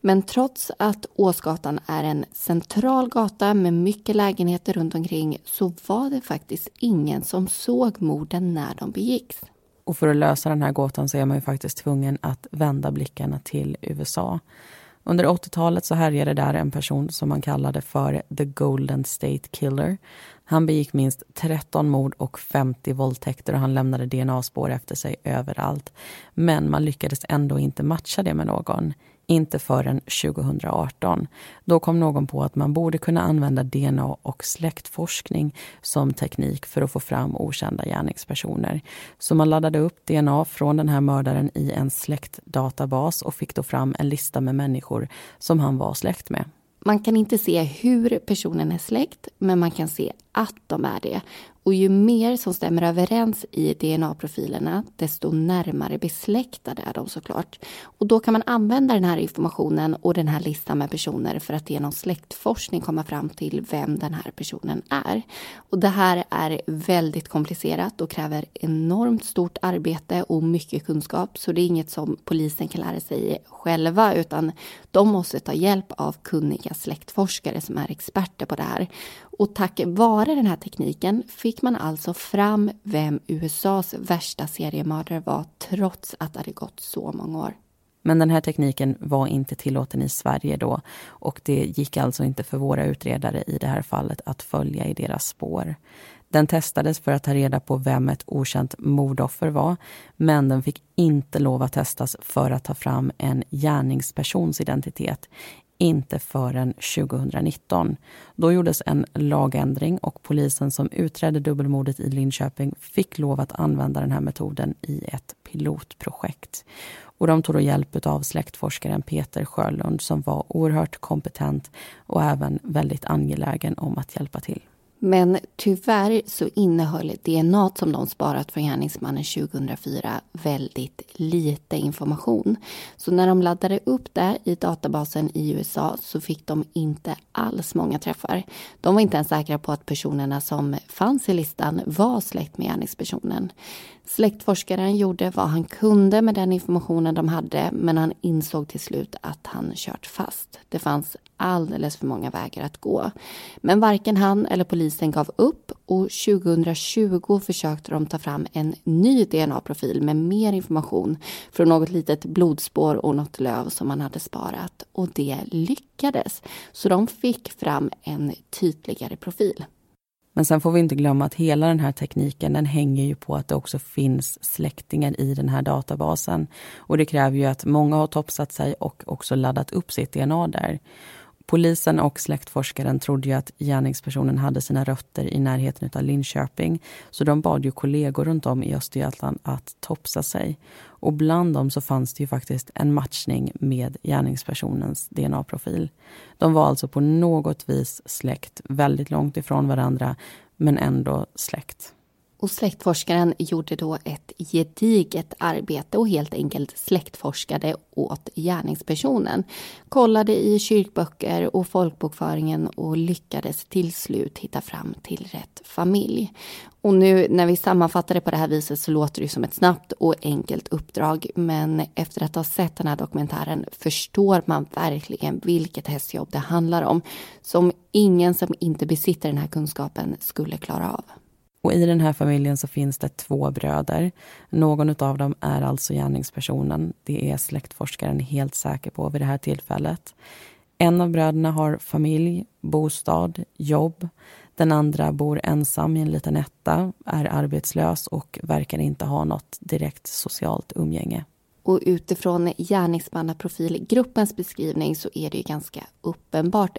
Men 0.04 0.22
trots 0.22 0.70
att 0.78 1.06
Åsgatan 1.16 1.80
är 1.86 2.04
en 2.04 2.24
central 2.32 3.08
gata 3.08 3.54
med 3.54 3.74
mycket 3.74 4.16
lägenheter 4.16 4.72
runt 4.72 4.94
omkring 4.94 5.38
så 5.44 5.72
var 5.86 6.10
det 6.10 6.20
faktiskt 6.20 6.68
ingen 6.78 7.22
som 7.22 7.48
såg 7.48 8.02
morden 8.02 8.54
när 8.54 8.74
de 8.78 8.90
begicks. 8.90 9.40
Och 9.84 9.96
för 9.96 10.08
att 10.08 10.16
lösa 10.16 10.48
den 10.48 10.62
här 10.62 10.72
gåtan 10.72 11.08
så 11.08 11.18
är 11.18 11.24
man 11.24 11.36
ju 11.36 11.40
faktiskt 11.40 11.76
tvungen 11.76 12.18
att 12.20 12.46
vända 12.50 12.90
blickarna 12.90 13.38
till 13.38 13.76
USA. 13.80 14.40
Under 15.04 15.24
80-talet 15.24 15.84
så 15.84 15.94
härjade 15.94 16.34
där 16.34 16.54
en 16.54 16.70
person 16.70 17.10
som 17.10 17.28
man 17.28 17.42
kallade 17.42 17.80
för 17.80 18.22
The 18.36 18.44
Golden 18.44 19.04
State 19.04 19.48
Killer. 19.50 19.98
Han 20.44 20.66
begick 20.66 20.92
minst 20.92 21.22
13 21.34 21.88
mord 21.88 22.14
och 22.18 22.38
50 22.38 22.92
våldtäkter 22.92 23.52
och 23.52 23.58
han 23.58 23.74
lämnade 23.74 24.06
DNA-spår 24.06 24.70
efter 24.70 24.94
sig 24.94 25.16
överallt. 25.24 25.92
Men 26.34 26.70
man 26.70 26.84
lyckades 26.84 27.20
ändå 27.28 27.58
inte 27.58 27.82
matcha 27.82 28.22
det 28.22 28.34
med 28.34 28.46
någon. 28.46 28.94
Inte 29.26 29.58
förrän 29.58 30.00
2018. 30.00 31.26
Då 31.64 31.80
kom 31.80 32.00
någon 32.00 32.26
på 32.26 32.42
att 32.42 32.54
man 32.54 32.72
borde 32.72 32.98
kunna 32.98 33.22
använda 33.22 33.62
DNA 33.62 34.16
och 34.22 34.44
släktforskning 34.44 35.54
som 35.82 36.12
teknik 36.12 36.66
för 36.66 36.82
att 36.82 36.92
få 36.92 37.00
fram 37.00 37.36
okända 37.36 37.84
gärningspersoner. 37.84 38.80
Så 39.18 39.34
man 39.34 39.50
laddade 39.50 39.78
upp 39.78 40.06
DNA 40.06 40.44
från 40.44 40.76
den 40.76 40.88
här 40.88 41.00
mördaren 41.00 41.50
i 41.54 41.70
en 41.70 41.90
släktdatabas 41.90 43.22
och 43.22 43.34
fick 43.34 43.54
då 43.54 43.62
fram 43.62 43.94
en 43.98 44.08
lista 44.08 44.40
med 44.40 44.54
människor 44.54 45.08
som 45.38 45.60
han 45.60 45.78
var 45.78 45.94
släkt 45.94 46.30
med. 46.30 46.44
Man 46.84 46.98
kan 46.98 47.16
inte 47.16 47.38
se 47.38 47.62
hur 47.62 48.18
personen 48.18 48.72
är 48.72 48.78
släkt, 48.78 49.28
men 49.38 49.58
man 49.58 49.70
kan 49.70 49.88
se 49.88 50.12
att 50.32 50.54
de 50.66 50.84
är 50.84 51.00
det. 51.00 51.20
Och 51.64 51.74
ju 51.74 51.88
mer 51.88 52.36
som 52.36 52.54
stämmer 52.54 52.82
överens 52.82 53.46
i 53.50 53.74
DNA-profilerna, 53.74 54.84
desto 54.96 55.30
närmare 55.30 55.98
besläktade 55.98 56.82
är 56.86 56.92
de 56.92 57.08
såklart. 57.08 57.58
Och 57.82 58.06
då 58.06 58.20
kan 58.20 58.32
man 58.32 58.42
använda 58.46 58.94
den 58.94 59.04
här 59.04 59.16
informationen 59.16 59.94
och 59.94 60.14
den 60.14 60.28
här 60.28 60.40
listan 60.40 60.78
med 60.78 60.90
personer 60.90 61.38
för 61.38 61.54
att 61.54 61.70
genom 61.70 61.92
släktforskning 61.92 62.80
komma 62.80 63.04
fram 63.04 63.28
till 63.28 63.66
vem 63.70 63.98
den 63.98 64.14
här 64.14 64.30
personen 64.30 64.82
är. 64.88 65.22
Och 65.54 65.78
det 65.78 65.88
här 65.88 66.24
är 66.30 66.60
väldigt 66.66 67.28
komplicerat 67.28 68.00
och 68.00 68.10
kräver 68.10 68.44
enormt 68.54 69.24
stort 69.24 69.58
arbete 69.62 70.22
och 70.22 70.42
mycket 70.42 70.86
kunskap. 70.86 71.38
Så 71.38 71.52
det 71.52 71.60
är 71.60 71.66
inget 71.66 71.90
som 71.90 72.16
polisen 72.24 72.68
kan 72.68 72.80
lära 72.80 73.00
sig 73.00 73.42
själva, 73.48 74.14
utan 74.14 74.52
de 74.90 75.08
måste 75.08 75.40
ta 75.40 75.52
hjälp 75.52 75.92
av 75.96 76.16
kunniga 76.22 76.74
släktforskare 76.74 77.60
som 77.60 77.78
är 77.78 77.90
experter 77.90 78.46
på 78.46 78.54
det 78.54 78.62
här. 78.62 78.88
Och 79.42 79.54
tack 79.54 79.80
vare 79.86 80.34
den 80.34 80.46
här 80.46 80.56
tekniken 80.56 81.22
fick 81.28 81.62
man 81.62 81.76
alltså 81.76 82.14
fram 82.14 82.70
vem 82.82 83.20
USAs 83.26 83.94
värsta 83.94 84.46
seriemördare 84.46 85.22
var 85.26 85.44
trots 85.58 86.14
att 86.18 86.32
det 86.32 86.38
hade 86.38 86.52
gått 86.52 86.80
så 86.80 87.12
många 87.12 87.38
år. 87.38 87.54
Men 88.02 88.18
den 88.18 88.30
här 88.30 88.40
tekniken 88.40 88.96
var 89.00 89.26
inte 89.26 89.54
tillåten 89.54 90.02
i 90.02 90.08
Sverige 90.08 90.56
då 90.56 90.80
och 91.06 91.40
det 91.44 91.72
gick 91.76 91.96
alltså 91.96 92.24
inte 92.24 92.44
för 92.44 92.58
våra 92.58 92.84
utredare 92.84 93.44
i 93.46 93.58
det 93.58 93.66
här 93.66 93.82
fallet 93.82 94.20
att 94.26 94.42
följa 94.42 94.86
i 94.86 94.94
deras 94.94 95.26
spår. 95.26 95.74
Den 96.28 96.46
testades 96.46 96.98
för 96.98 97.12
att 97.12 97.22
ta 97.22 97.34
reda 97.34 97.60
på 97.60 97.76
vem 97.76 98.08
ett 98.08 98.22
okänt 98.26 98.74
mordoffer 98.78 99.48
var 99.48 99.76
men 100.16 100.48
den 100.48 100.62
fick 100.62 100.82
inte 100.96 101.38
lov 101.38 101.62
att 101.62 101.72
testas 101.72 102.16
för 102.20 102.50
att 102.50 102.64
ta 102.64 102.74
fram 102.74 103.12
en 103.18 103.44
gärningspersons 103.50 104.60
identitet 104.60 105.28
inte 105.78 106.18
förrän 106.18 106.72
2019. 106.72 107.96
Då 108.36 108.52
gjordes 108.52 108.82
en 108.86 109.06
lagändring 109.14 109.98
och 109.98 110.22
polisen 110.22 110.70
som 110.70 110.88
utredde 110.92 111.40
dubbelmordet 111.40 112.00
i 112.00 112.10
Linköping 112.10 112.74
fick 112.78 113.18
lov 113.18 113.40
att 113.40 113.60
använda 113.60 114.00
den 114.00 114.10
här 114.10 114.20
metoden 114.20 114.74
i 114.82 115.04
ett 115.04 115.34
pilotprojekt. 115.52 116.64
Och 117.18 117.26
de 117.26 117.42
tog 117.42 117.54
då 117.54 117.60
hjälp 117.60 118.06
av 118.06 118.20
släktforskaren 118.22 119.02
Peter 119.02 119.44
Sjölund 119.44 120.00
som 120.00 120.20
var 120.20 120.44
oerhört 120.48 121.00
kompetent 121.00 121.70
och 121.96 122.22
även 122.22 122.58
väldigt 122.62 123.04
angelägen 123.04 123.74
om 123.78 123.98
att 123.98 124.16
hjälpa 124.16 124.40
till. 124.40 124.60
Men 125.04 125.38
tyvärr 125.56 126.22
så 126.26 126.48
innehöll 126.54 127.12
DNA 127.22 127.70
som 127.74 127.92
de 127.92 128.06
sparat 128.06 128.52
från 128.52 128.64
gärningsmannen 128.64 129.24
2004 129.24 130.20
väldigt 130.32 131.02
lite 131.12 131.76
information. 131.76 132.56
Så 132.96 133.10
när 133.10 133.26
de 133.26 133.42
laddade 133.42 133.80
upp 133.84 134.14
det 134.14 134.38
i 134.44 134.54
databasen 134.54 135.30
i 135.34 135.52
USA 135.52 135.96
så 136.00 136.20
fick 136.20 136.46
de 136.46 136.64
inte 136.72 137.16
alls 137.32 137.74
många 137.74 137.98
träffar. 137.98 138.42
De 138.80 138.94
var 138.94 139.00
inte 139.00 139.16
ens 139.16 139.28
säkra 139.28 139.58
på 139.58 139.72
att 139.72 139.86
personerna 139.86 140.40
som 140.40 140.76
fanns 140.88 141.28
i 141.28 141.34
listan 141.34 141.80
var 141.86 142.20
släkt 142.20 142.58
med 142.58 142.66
gärningspersonen. 142.66 143.52
Släktforskaren 144.06 144.96
gjorde 144.96 145.30
vad 145.30 145.48
han 145.48 145.64
kunde 145.64 146.22
med 146.22 146.34
den 146.34 146.52
informationen 146.52 147.14
de 147.14 147.28
hade 147.28 147.70
men 147.72 147.98
han 147.98 148.12
insåg 148.20 148.68
till 148.68 148.80
slut 148.80 149.16
att 149.20 149.46
han 149.46 149.72
kört 149.74 150.06
fast. 150.06 150.58
Det 150.68 150.78
fanns 150.78 151.16
alldeles 151.42 151.96
för 151.96 152.06
många 152.06 152.30
vägar 152.30 152.64
att 152.64 152.80
gå. 152.80 153.10
Men 153.56 153.80
varken 153.80 154.16
han 154.16 154.46
eller 154.46 154.64
polisen 154.64 155.10
gav 155.10 155.30
upp 155.36 155.72
och 155.86 156.08
2020 156.10 157.38
försökte 157.38 157.90
de 157.90 158.06
ta 158.06 158.18
fram 158.18 158.46
en 158.52 158.74
ny 158.84 159.24
DNA-profil 159.24 160.02
med 160.02 160.16
mer 160.16 160.52
information 160.52 161.16
från 161.52 161.68
något 161.68 161.90
litet 161.90 162.24
blodspår 162.24 163.06
och 163.06 163.16
något 163.16 163.40
löv 163.40 163.68
som 163.68 163.88
man 163.88 164.00
hade 164.00 164.20
sparat. 164.20 164.82
Och 164.92 165.08
det 165.12 165.38
lyckades. 165.44 166.42
Så 166.72 166.88
de 166.88 167.06
fick 167.06 167.52
fram 167.52 167.90
en 168.02 168.32
tydligare 168.50 169.16
profil. 169.16 169.64
Men 170.34 170.44
sen 170.44 170.60
får 170.60 170.72
vi 170.72 170.80
inte 170.80 170.94
glömma 170.94 171.24
att 171.24 171.34
hela 171.34 171.66
den 171.66 171.80
här 171.80 171.92
tekniken 171.92 172.52
den 172.52 172.66
hänger 172.66 173.04
ju 173.04 173.14
på 173.14 173.36
att 173.36 173.48
det 173.48 173.54
också 173.54 173.78
finns 173.78 174.44
släktingar 174.44 175.20
i 175.20 175.34
den 175.34 175.48
här 175.48 175.62
databasen. 175.62 176.46
Och 176.76 176.98
det 176.98 177.04
kräver 177.04 177.36
ju 177.36 177.44
att 177.44 177.64
många 177.64 177.96
har 177.96 178.06
topsat 178.06 178.52
sig 178.52 178.74
och 178.74 179.02
också 179.06 179.34
laddat 179.34 179.72
upp 179.72 179.92
sitt 179.92 180.12
DNA 180.12 180.48
där. 180.48 180.78
Polisen 181.52 182.00
och 182.00 182.20
släktforskaren 182.20 182.98
trodde 182.98 183.28
ju 183.28 183.34
att 183.34 183.50
gärningspersonen 183.58 184.38
hade 184.38 184.60
sina 184.60 184.84
rötter 184.84 185.34
i 185.34 185.38
närheten 185.38 185.90
av 185.94 186.02
Linköping 186.02 186.82
så 187.10 187.24
de 187.24 187.40
bad 187.40 187.64
ju 187.64 187.70
kollegor 187.70 188.24
runt 188.24 188.46
om 188.46 188.62
i 188.62 188.74
Östergötland 188.74 189.38
att 189.42 189.76
topsa 189.80 190.22
sig. 190.22 190.58
Och 190.84 191.12
bland 191.12 191.54
dem 191.54 191.70
så 191.70 191.80
fanns 191.80 192.14
det 192.14 192.22
ju 192.22 192.26
faktiskt 192.26 192.70
en 192.74 192.94
matchning 192.94 193.52
med 193.54 193.96
gärningspersonens 194.02 195.08
DNA-profil. 195.08 195.90
De 196.38 196.52
var 196.52 196.66
alltså 196.66 196.88
på 196.88 197.00
något 197.00 197.68
vis 197.68 198.02
släkt, 198.06 198.60
väldigt 198.64 199.10
långt 199.10 199.36
ifrån 199.36 199.68
varandra 199.68 200.16
men 200.56 200.78
ändå 200.78 201.26
släkt. 201.34 201.94
Och 202.42 202.50
släktforskaren 202.50 203.34
gjorde 203.38 203.76
då 203.76 203.98
ett 204.04 204.32
gediget 204.38 205.34
arbete 205.38 205.98
och 205.98 206.08
helt 206.08 206.34
enkelt 206.34 206.78
släktforskade 206.78 207.76
åt 207.90 208.28
gärningspersonen. 208.34 209.44
Kollade 209.88 210.44
i 210.44 210.58
kyrkböcker 210.58 211.56
och 211.56 211.68
folkbokföringen 211.68 212.66
och 212.66 212.96
lyckades 212.96 213.64
till 213.64 213.92
slut 213.92 214.38
hitta 214.38 214.60
fram 214.60 214.94
till 215.02 215.28
rätt 215.32 215.62
familj. 215.64 216.32
Och 216.80 216.94
nu 216.94 217.26
när 217.30 217.46
vi 217.46 217.56
sammanfattar 217.56 218.14
det 218.14 218.20
på 218.20 218.30
det 218.30 218.36
här 218.36 218.48
viset 218.48 218.80
så 218.80 218.90
låter 218.90 219.22
det 219.22 219.28
som 219.28 219.44
ett 219.44 219.54
snabbt 219.54 219.92
och 219.92 220.14
enkelt 220.22 220.68
uppdrag. 220.68 221.26
Men 221.34 221.82
efter 221.94 222.22
att 222.22 222.34
ha 222.34 222.44
sett 222.44 222.76
den 222.76 222.86
här 222.86 222.96
dokumentären 222.96 223.64
förstår 223.72 224.42
man 224.46 224.66
verkligen 224.74 225.40
vilket 225.44 225.86
hästjobb 225.86 226.28
det 226.32 226.38
handlar 226.38 226.82
om. 226.82 227.02
Som 227.42 227.72
ingen 227.92 228.34
som 228.34 228.54
inte 228.60 228.86
besitter 228.86 229.28
den 229.28 229.38
här 229.38 229.48
kunskapen 229.48 230.16
skulle 230.20 230.56
klara 230.56 230.92
av. 230.92 231.04
Och 231.62 231.72
I 231.72 231.86
den 231.86 232.00
här 232.00 232.12
familjen 232.12 232.56
så 232.56 232.66
finns 232.66 232.98
det 232.98 233.08
två 233.08 233.50
bröder. 233.50 234.12
Någon 234.50 235.02
av 235.02 235.18
dem 235.18 235.34
är 235.40 235.62
alltså 235.62 235.94
gärningspersonen. 235.94 236.92
Det 237.04 237.30
är 237.30 237.36
släktforskaren 237.36 238.20
helt 238.20 238.54
säker 238.54 238.90
på 238.90 239.08
vid 239.08 239.20
det 239.20 239.24
här 239.24 239.38
tillfället. 239.38 240.14
En 240.78 241.00
av 241.00 241.10
bröderna 241.10 241.50
har 241.50 241.78
familj, 241.78 242.44
bostad, 242.60 243.44
jobb. 243.56 244.08
Den 244.54 244.72
andra 244.72 245.12
bor 245.12 245.40
ensam 245.44 245.96
i 245.96 246.00
en 246.00 246.10
liten 246.10 246.36
etta, 246.36 246.92
är 247.06 247.24
arbetslös 247.24 248.06
och 248.06 248.38
verkar 248.42 248.78
inte 248.78 249.04
ha 249.04 249.24
något 249.24 249.58
direkt 249.60 250.06
socialt 250.06 250.72
umgänge. 250.76 251.24
Och 251.62 251.80
utifrån 251.82 252.52
gärningsmannaprofilgruppens 252.58 254.36
beskrivning 254.36 254.96
så 254.96 255.10
är 255.14 255.30
det 255.30 255.36
ju 255.36 255.42
ganska 255.42 255.86
uppenbart. 256.00 256.78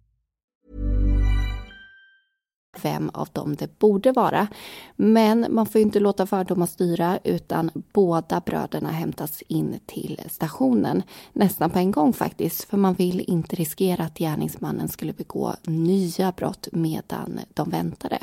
Vem 2.81 3.09
av 3.13 3.29
dem 3.31 3.55
det 3.55 3.79
borde 3.79 4.11
vara. 4.11 4.47
Men 4.95 5.45
man 5.49 5.65
får 5.65 5.81
inte 5.81 5.99
låta 5.99 6.25
fördomar 6.25 6.65
styra 6.65 7.19
utan 7.23 7.71
båda 7.93 8.39
bröderna 8.39 8.91
hämtas 8.91 9.43
in 9.47 9.79
till 9.85 10.21
stationen. 10.29 11.03
Nästan 11.33 11.69
på 11.69 11.79
en 11.79 11.91
gång 11.91 12.13
faktiskt, 12.13 12.63
för 12.63 12.77
man 12.77 12.93
vill 12.93 13.25
inte 13.27 13.55
riskera 13.55 14.03
att 14.03 14.17
gärningsmannen 14.17 14.87
skulle 14.87 15.13
begå 15.13 15.55
nya 15.63 16.31
brott 16.31 16.67
medan 16.71 17.39
de 17.53 17.69
väntade. 17.69 18.19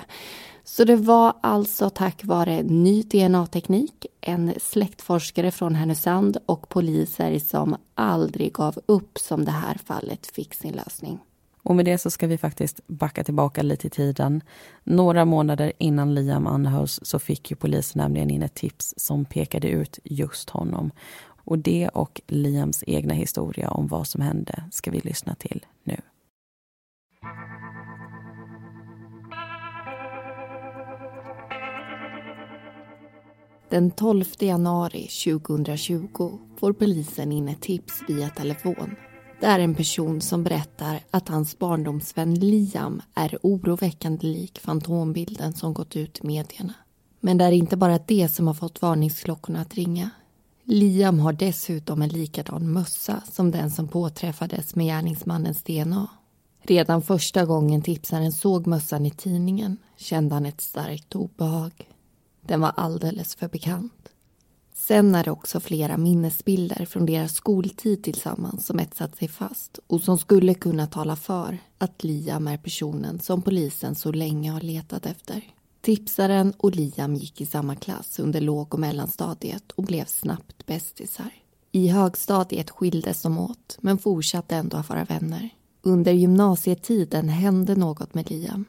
Så 0.64 0.84
det 0.84 0.96
var 0.96 1.32
alltså 1.40 1.90
tack 1.90 2.24
vare 2.24 2.62
ny 2.62 3.02
DNA-teknik, 3.02 4.06
en 4.20 4.54
släktforskare 4.60 5.50
från 5.50 5.74
Härnösand 5.74 6.36
och 6.46 6.68
poliser 6.68 7.38
som 7.38 7.76
aldrig 7.94 8.52
gav 8.52 8.78
upp 8.86 9.18
som 9.18 9.44
det 9.44 9.50
här 9.50 9.78
fallet 9.84 10.26
fick 10.26 10.54
sin 10.54 10.72
lösning. 10.72 11.18
Och 11.62 11.76
med 11.76 11.84
det 11.84 11.98
så 11.98 12.10
ska 12.10 12.26
vi 12.26 12.38
faktiskt 12.38 12.80
backa 12.86 13.24
tillbaka 13.24 13.62
lite 13.62 13.86
i 13.86 13.90
tiden. 13.90 14.42
Några 14.84 15.24
månader 15.24 15.72
innan 15.78 16.14
Liam 16.14 16.46
anhölls 16.46 17.00
så 17.02 17.18
fick 17.18 17.50
ju 17.50 17.56
polisen 17.56 18.02
nämligen 18.02 18.30
in 18.30 18.42
ett 18.42 18.54
tips 18.54 18.94
som 18.96 19.24
pekade 19.24 19.68
ut 19.68 19.98
just 20.04 20.50
honom. 20.50 20.90
Och 21.44 21.58
det 21.58 21.88
och 21.88 22.20
Liams 22.26 22.84
egna 22.86 23.14
historia 23.14 23.70
om 23.70 23.86
vad 23.86 24.06
som 24.06 24.20
hände 24.20 24.64
ska 24.70 24.90
vi 24.90 25.00
lyssna 25.00 25.34
till 25.34 25.66
nu. 25.84 25.96
Den 33.70 33.90
12 33.90 34.24
januari 34.38 35.08
2020 35.24 36.38
får 36.56 36.72
polisen 36.72 37.32
in 37.32 37.48
ett 37.48 37.60
tips 37.60 38.02
via 38.08 38.28
telefon. 38.28 38.96
Det 39.40 39.46
är 39.46 39.58
en 39.58 39.74
person 39.74 40.20
som 40.20 40.44
berättar 40.44 41.00
att 41.10 41.28
hans 41.28 41.58
barndomsvän 41.58 42.34
Liam 42.34 43.02
är 43.14 43.38
oroväckande 43.42 44.26
lik 44.26 44.58
fantombilden 44.58 45.52
som 45.52 45.74
gått 45.74 45.96
ut 45.96 46.20
i 46.22 46.26
medierna. 46.26 46.74
Men 47.20 47.38
det 47.38 47.44
är 47.44 47.52
inte 47.52 47.76
bara 47.76 47.98
det 48.06 48.28
som 48.28 48.46
har 48.46 48.54
fått 48.54 48.82
varningsklockorna 48.82 49.60
att 49.60 49.74
ringa. 49.74 50.10
Liam 50.64 51.18
har 51.18 51.32
dessutom 51.32 52.02
en 52.02 52.08
likadan 52.08 52.72
mössa 52.72 53.22
som 53.32 53.50
den 53.50 53.70
som 53.70 53.88
påträffades 53.88 54.74
med 54.74 54.86
gärningsmannens 54.86 55.62
DNA. 55.62 56.06
Redan 56.62 57.02
första 57.02 57.44
gången 57.44 57.82
tipsaren 57.82 58.32
såg 58.32 58.66
mössan 58.66 59.06
i 59.06 59.10
tidningen 59.10 59.76
kände 59.96 60.34
han 60.34 60.46
ett 60.46 60.60
starkt 60.60 61.14
obehag. 61.14 61.72
Den 62.40 62.60
var 62.60 62.72
alldeles 62.76 63.34
för 63.34 63.48
bekant. 63.48 64.08
Sen 64.88 65.14
är 65.14 65.24
det 65.24 65.30
också 65.30 65.60
flera 65.60 65.96
minnesbilder 65.96 66.84
från 66.84 67.06
deras 67.06 67.34
skoltid 67.34 68.02
tillsammans 68.02 68.66
som 68.66 68.78
etsat 68.78 69.16
sig 69.16 69.28
fast 69.28 69.78
och 69.86 70.00
som 70.00 70.18
skulle 70.18 70.54
kunna 70.54 70.86
tala 70.86 71.16
för 71.16 71.58
att 71.78 72.04
Liam 72.04 72.46
är 72.46 72.56
personen 72.56 73.20
som 73.20 73.42
polisen 73.42 73.94
så 73.94 74.12
länge 74.12 74.50
har 74.50 74.60
letat 74.60 75.06
efter. 75.06 75.42
Tipsaren 75.80 76.52
och 76.56 76.76
Liam 76.76 77.14
gick 77.14 77.40
i 77.40 77.46
samma 77.46 77.74
klass 77.74 78.18
under 78.18 78.40
låg 78.40 78.74
och 78.74 78.80
mellanstadiet 78.80 79.72
och 79.72 79.84
blev 79.84 80.04
snabbt 80.04 80.66
bästisar. 80.66 81.30
I 81.72 81.88
högstadiet 81.88 82.70
skildes 82.70 83.22
de 83.22 83.38
åt, 83.38 83.78
men 83.80 83.98
fortsatte 83.98 84.56
ändå 84.56 84.76
att 84.76 84.88
vara 84.88 85.04
vänner. 85.04 85.50
Under 85.82 86.12
gymnasietiden 86.12 87.28
hände 87.28 87.74
något 87.74 88.14
med 88.14 88.30
Liam. 88.30 88.64